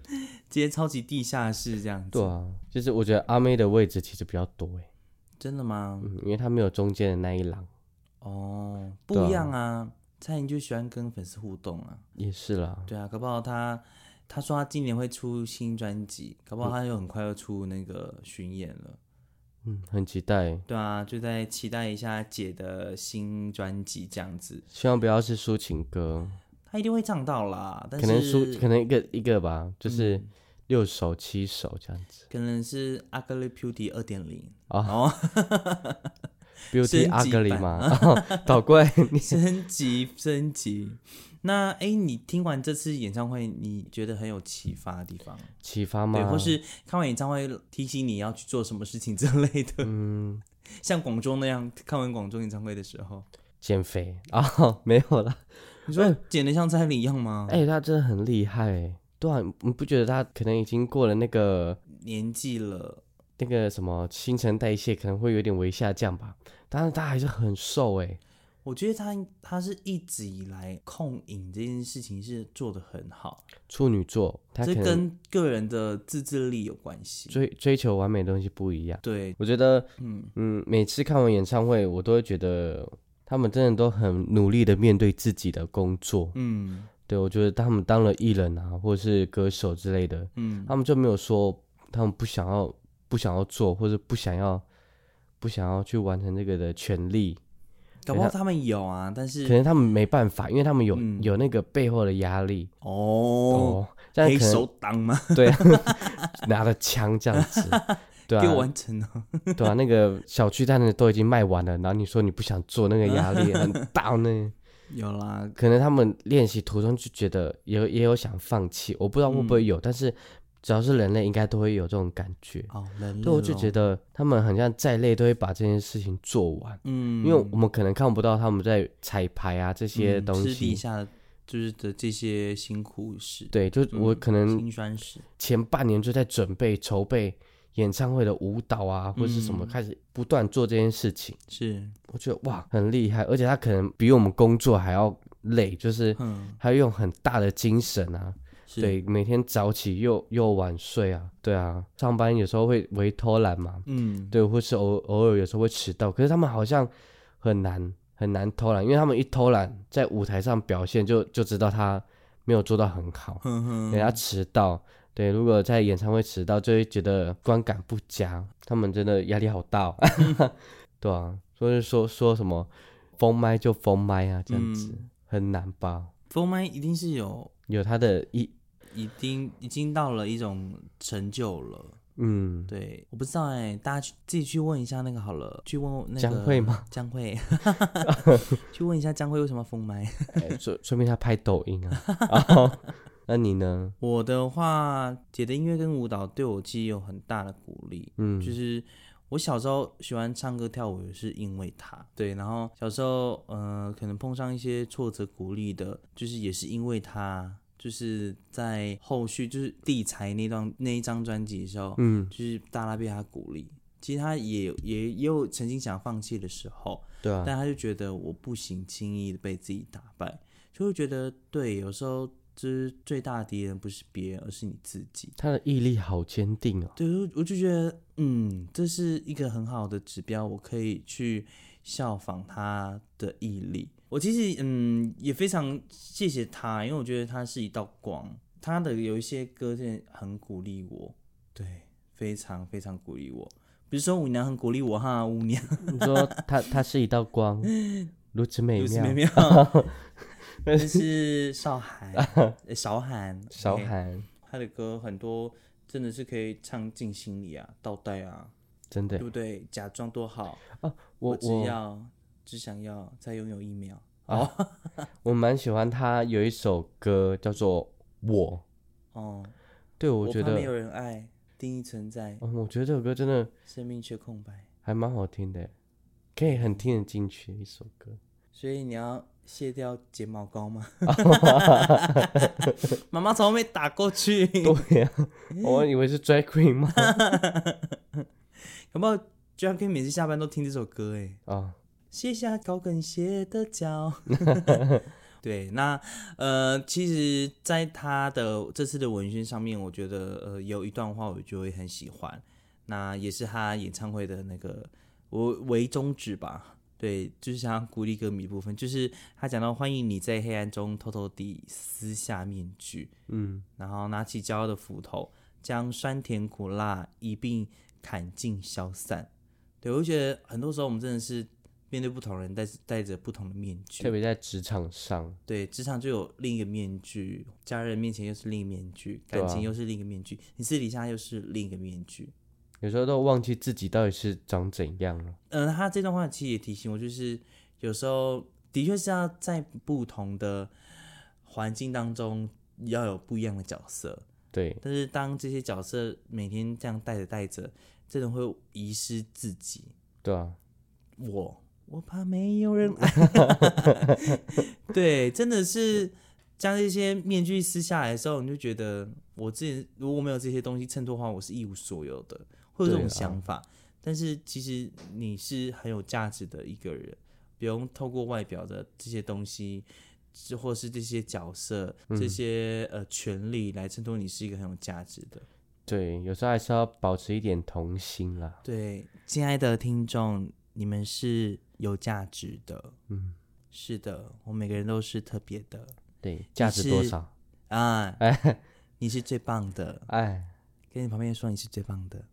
[0.52, 2.12] 接超级地下室这样子。
[2.12, 4.88] 对啊，就是我觉得阿妹的位置其实比较多哎。
[5.38, 6.02] 真的吗？
[6.02, 7.68] 嗯，因为她没有中间的那一廊。
[8.26, 9.92] 哦，不一样啊！
[10.20, 12.76] 蔡依就喜欢跟粉丝互动啊，也是啦。
[12.88, 13.80] 对啊，搞不好他
[14.28, 18.98] 他说他今年会出新专辑，搞不好他又很快要出那个巡演了。
[19.66, 20.56] 嗯，很期待。
[20.66, 24.64] 对啊，就在期待一下姐的新专辑这样子。
[24.68, 26.28] 希望不要是抒情歌，
[26.66, 27.88] 他一定会唱到啦。
[27.92, 30.20] 可能抒可能一个一个吧，就是
[30.66, 32.26] 六首七首这样子。
[32.32, 35.14] 可能是《Ugly Beauty》二点零哦。
[36.72, 37.90] Beauty ugly 吗？
[38.46, 40.92] 倒过来，升级升级。
[41.42, 45.38] 那哎，你听完这次演唱会，你觉得很有启发的地方？
[45.62, 46.20] 启发吗？
[46.20, 49.84] 对，或是看完演唱会提醒你要去做什么事情之类的？
[49.86, 50.42] 嗯，
[50.82, 53.24] 像广州那样，看完广州演唱会的时候，
[53.62, 54.44] 减肥啊？
[54.84, 55.38] 没有了。
[55.86, 57.48] 你说减的像蔡依林一样吗？
[57.52, 58.96] 哎，他真的很厉害。
[59.20, 63.04] 对啊，你不觉得他可能已经过了那个年纪了？
[63.38, 66.36] 那个什么新陈代谢可能会有点微下降吧，
[66.70, 68.18] 但是他还是很瘦哎。
[68.64, 79.00] 我觉得他他是一直以来控饮这件事情是做的很好，处女座，这跟个人的自制力有关系，追追求完美的东西不一样。
[79.04, 82.92] 对，我觉得，嗯嗯，每次看完演唱会，我都会觉得
[83.24, 86.32] 他们真的都很努力的面对自己的工作。
[86.34, 91.56] 嗯，对，我觉得他们当了艺人啊，或者是歌手之类的，嗯，他们就没有说
[91.92, 92.74] 他们不想要
[93.16, 94.62] 不想要做，或者不想要
[95.40, 97.38] 不想要去完成这个的权利。
[98.06, 103.88] 搞不好他们有啊，但是可能他们没办法，因为他们有有那个背后的压力哦。
[104.14, 105.18] 黑手党吗？
[105.34, 105.50] 对，
[106.50, 107.62] 拿着枪这样子，
[108.28, 109.08] 对啊，给我完成了，
[109.56, 114.52] 对啊，那个小区蛋的都已经卖完了，然后你说你不想做，那个压力很 大呢。
[114.94, 120.14] 有啦，可能他们练习途中就觉得也也有想放弃，我不知道会不会有，但是。
[120.66, 122.66] 只要是人类，应该都会有这种感觉。
[122.74, 123.22] 哦，人类。
[123.22, 126.80] 对，我就觉得他们好像再累都会把这件事情做完。
[126.86, 130.56] 嗯，因为我们可能看不到他们在彩排啊这些东西。
[130.56, 131.08] 底下
[131.46, 133.46] 就是的这些辛苦事。
[133.52, 135.20] 对，就我可能辛酸史。
[135.38, 137.38] 前半年就在准备筹备
[137.76, 141.38] 演唱会的舞蹈啊，或者是什么，开始不断做这件事情。
[141.48, 146.18] 是，我觉得哇，很厉害，而且他可能比我们工作还要累，就是
[146.58, 148.34] 他用很大的精神啊。
[148.76, 156.88] 对，每天早起又又晚睡啊，对啊，上班有时候会会偷懒嘛，嗯，对，或是偶偶尔有时候会迟到，可是他们好像
[157.38, 162.02] 很难很难偷懒，因为他们一偷懒，在舞台上表现就就知道他
[162.44, 163.40] 没有做到很好，
[163.92, 169.96] 人家迟到，对，如果在演唱会迟到，就会觉得观感不佳，他们真的压力好大，
[171.00, 172.68] 对啊，所以说说什么
[173.18, 174.94] 封麦就封麦啊，这样子
[175.28, 176.06] 很难吧？
[176.36, 178.50] 封麦一定是有有他的一。
[178.94, 186.84] 已经已经到了一种成就了，嗯，对，我不知道哎，大家去自己去问一下那个好了，去问那个江慧吗？
[186.90, 187.38] 江慧
[188.72, 190.06] 去问一下江慧为什么封麦？
[190.60, 192.72] 说说明他拍抖音啊。
[193.28, 193.94] 那你呢？
[194.00, 198.82] 我的话，姐的音乐跟舞蹈对我其实有很大的鼓励，嗯，就是
[199.30, 207.56] 我小时候喜欢唱歌跳舞也是因为他，对，然后小时候呃可能碰上一些挫折鼓励的，就是也是因为他。
[207.78, 213.70] 就是在后续就是地才那段那一张专辑的时候，嗯，就是大拉被他鼓励，
[214.02, 220.40] 其实他也也也有曾经想放弃的时候，对啊，但他就觉得我不行，轻易的被自己打败，
[220.74, 225.30] 就会觉得对，有时候就是最大的敌人不是别人，而是你自己。
[225.36, 231.46] 他的毅力好坚定哦，对，我就觉得嗯，这是一个很好的指标，我可以去
[231.84, 233.90] 效仿他的毅力。
[234.08, 241.14] 我其实嗯也非常谢谢他，因为我觉得他是一道光，他的有一些歌真的很鼓励我，
[241.54, 241.66] 对，
[242.14, 243.52] 非常非常鼓励我。
[243.90, 247.62] 比如说舞娘很鼓励我哈，舞娘，你说他他是一道光，
[248.32, 249.86] 如此美妙，美妙。
[250.78, 252.14] 这是少涵，
[252.76, 255.54] 少涵，少涵，他的歌很多
[255.88, 258.50] 真的是可以唱进心里啊，倒带啊，
[258.90, 259.66] 真的，对不对？
[259.70, 262.06] 假装多好啊，我只要。
[262.48, 264.48] 只想要再拥有一秒哦，
[265.24, 267.92] 我蛮喜欢他有一首歌叫做
[268.32, 268.64] 《我》
[269.20, 269.44] 哦，
[269.98, 272.38] 对我觉得没有人爱，定义存在。
[272.42, 275.68] 嗯，我觉得这首歌真的生命却空白，还蛮好听的，
[276.36, 278.12] 可以很听得进去一首歌。
[278.52, 280.86] 所以你要卸掉睫毛膏吗？
[283.12, 284.46] 妈妈从后面打过去。
[284.48, 285.12] 对呀，
[285.64, 286.92] 我以为是 Drag Queen 吗？
[288.94, 289.18] 有没有
[289.58, 291.16] Drag Queen 每次下班都听这首歌？
[291.16, 291.74] 哎啊。
[292.12, 294.14] 卸下高跟鞋的脚，
[295.44, 296.00] 对，那
[296.38, 302.42] 呃，其实，在他的这次的文宣上面，我觉得呃，有一段话我就会很喜欢，
[302.86, 304.90] 那也是他演唱会的那个
[305.30, 315.32] 我为宗旨吧，对，就是想鼓励歌迷部分，就是他讲到欢迎你在黑暗中偷偷地撕下面具，嗯，然后拿起骄傲的斧头，
[315.62, 317.68] 将酸甜苦辣一并
[318.02, 319.30] 砍尽消散，
[319.80, 321.48] 对我觉得很多时候我们真的是。
[321.92, 332.28] 面对不同人，戴戴着不同的面具，特别在职场上，对职场就有另一个面具，家人面前又是另一个面具，感情又是另一个面具，你私底下又是另一个面具，
[332.82, 335.34] 有时候都忘记自己到底是长怎样了。
[335.50, 337.40] 嗯，他这段话其实也提醒我，就是
[337.80, 340.70] 有时候的确是要在不同的
[341.44, 342.50] 环境当中
[342.86, 344.22] 要有不一样的角色，
[344.52, 344.76] 对。
[344.82, 347.72] 但是当这些角色每天这样带着带着，
[348.08, 349.86] 这种会遗失自己。
[350.22, 350.54] 对啊，
[351.18, 351.62] 我。
[351.88, 353.14] 我怕没有人爱，
[354.92, 356.12] 对，真的是
[356.58, 362.42] 将这些面具撕下来的时候，你就觉得我自己如果没有这些东西衬托的话，我是一无所有的。
[362.76, 363.60] 会有这种想法。
[364.02, 367.18] 但是其实你是很有价值的一个人，
[367.58, 369.84] 不用透过外表的这些东西，
[370.62, 375.42] 或是这些角色、这些呃权利来衬托你是一个很有价值的。
[375.86, 378.60] 对，有时候还是要保持一点童心啦。
[378.64, 382.94] 对，亲爱的听众，你们是有价值的。
[383.08, 383.34] 嗯，
[383.72, 385.88] 是的，我们每个人都是特别的。
[386.22, 387.34] 对，价值多少
[387.70, 388.16] 啊？
[388.20, 388.60] 哎，
[389.00, 390.02] 你是最棒的。
[390.08, 390.44] 哎，
[390.92, 392.24] 跟你旁边说你是最棒的。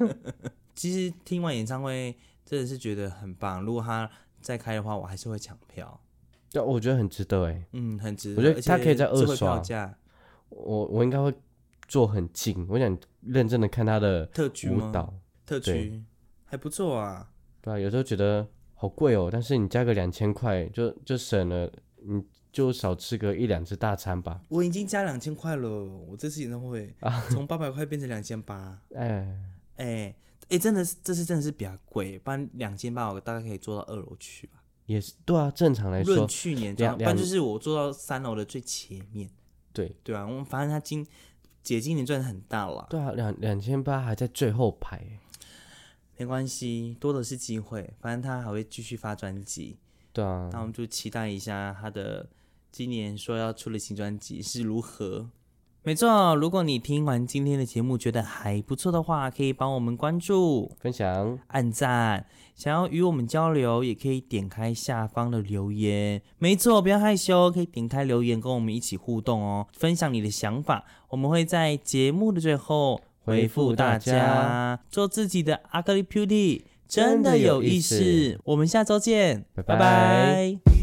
[0.74, 3.62] 其实听完演唱会真的是觉得很棒。
[3.64, 4.10] 如果他
[4.40, 6.00] 再开的话，我还是会抢票。
[6.50, 7.66] 对，我觉得很值得哎。
[7.72, 8.42] 嗯，很值得。
[8.42, 9.96] 我觉得他可以在二刷价。
[10.48, 11.32] 我我应该会
[11.88, 15.14] 坐很近，我想认真的看他的特区舞蹈。
[15.46, 16.02] 特区
[16.44, 17.30] 还不错啊。
[17.60, 24.42] 对啊，有时候觉得好贵哦，但是你加个两千块就就省了，你就少吃个一两次大餐吧。
[24.48, 28.78] 我已经加两千块了，我这次演唱会啊，从八百块变成两千八。
[28.94, 29.40] 哎
[29.76, 30.14] 哎
[30.50, 34.62] 哎，真的是这次真的是比较贵，不然两千八我大概可以坐到二楼去吧。
[34.86, 39.30] 也是对啊，正常来说，论去年这样，不然就是我坐到三楼的最前面。
[39.72, 41.06] 对对啊，我们反正他今
[41.62, 42.86] 姐今年赚的很大了。
[42.90, 45.18] 对啊，两两千八还在最后排。
[46.18, 47.94] 没关系，多的是机会。
[48.00, 49.78] 反正他还会继续发专辑，
[50.12, 50.50] 对啊。
[50.52, 52.28] 那我们就期待一下他的
[52.72, 55.28] 今年说要出的新专辑是如何。
[55.84, 62.26] 没错，如果你听完今天的节目觉得还不错的话，可以帮我们关注、分享、按赞。
[62.54, 66.22] 想要与我们交流，也可以点开下方的留言。
[66.38, 70.84] 没错，不要害羞，可以点开留言跟我们一起互动哦，分享你的想法。
[71.10, 73.00] 我们会在节目的最后。
[73.24, 78.36] 回复大家，做自己的阿格丽 beauty 真的有意思。
[78.42, 80.81] 我们下周见，拜拜。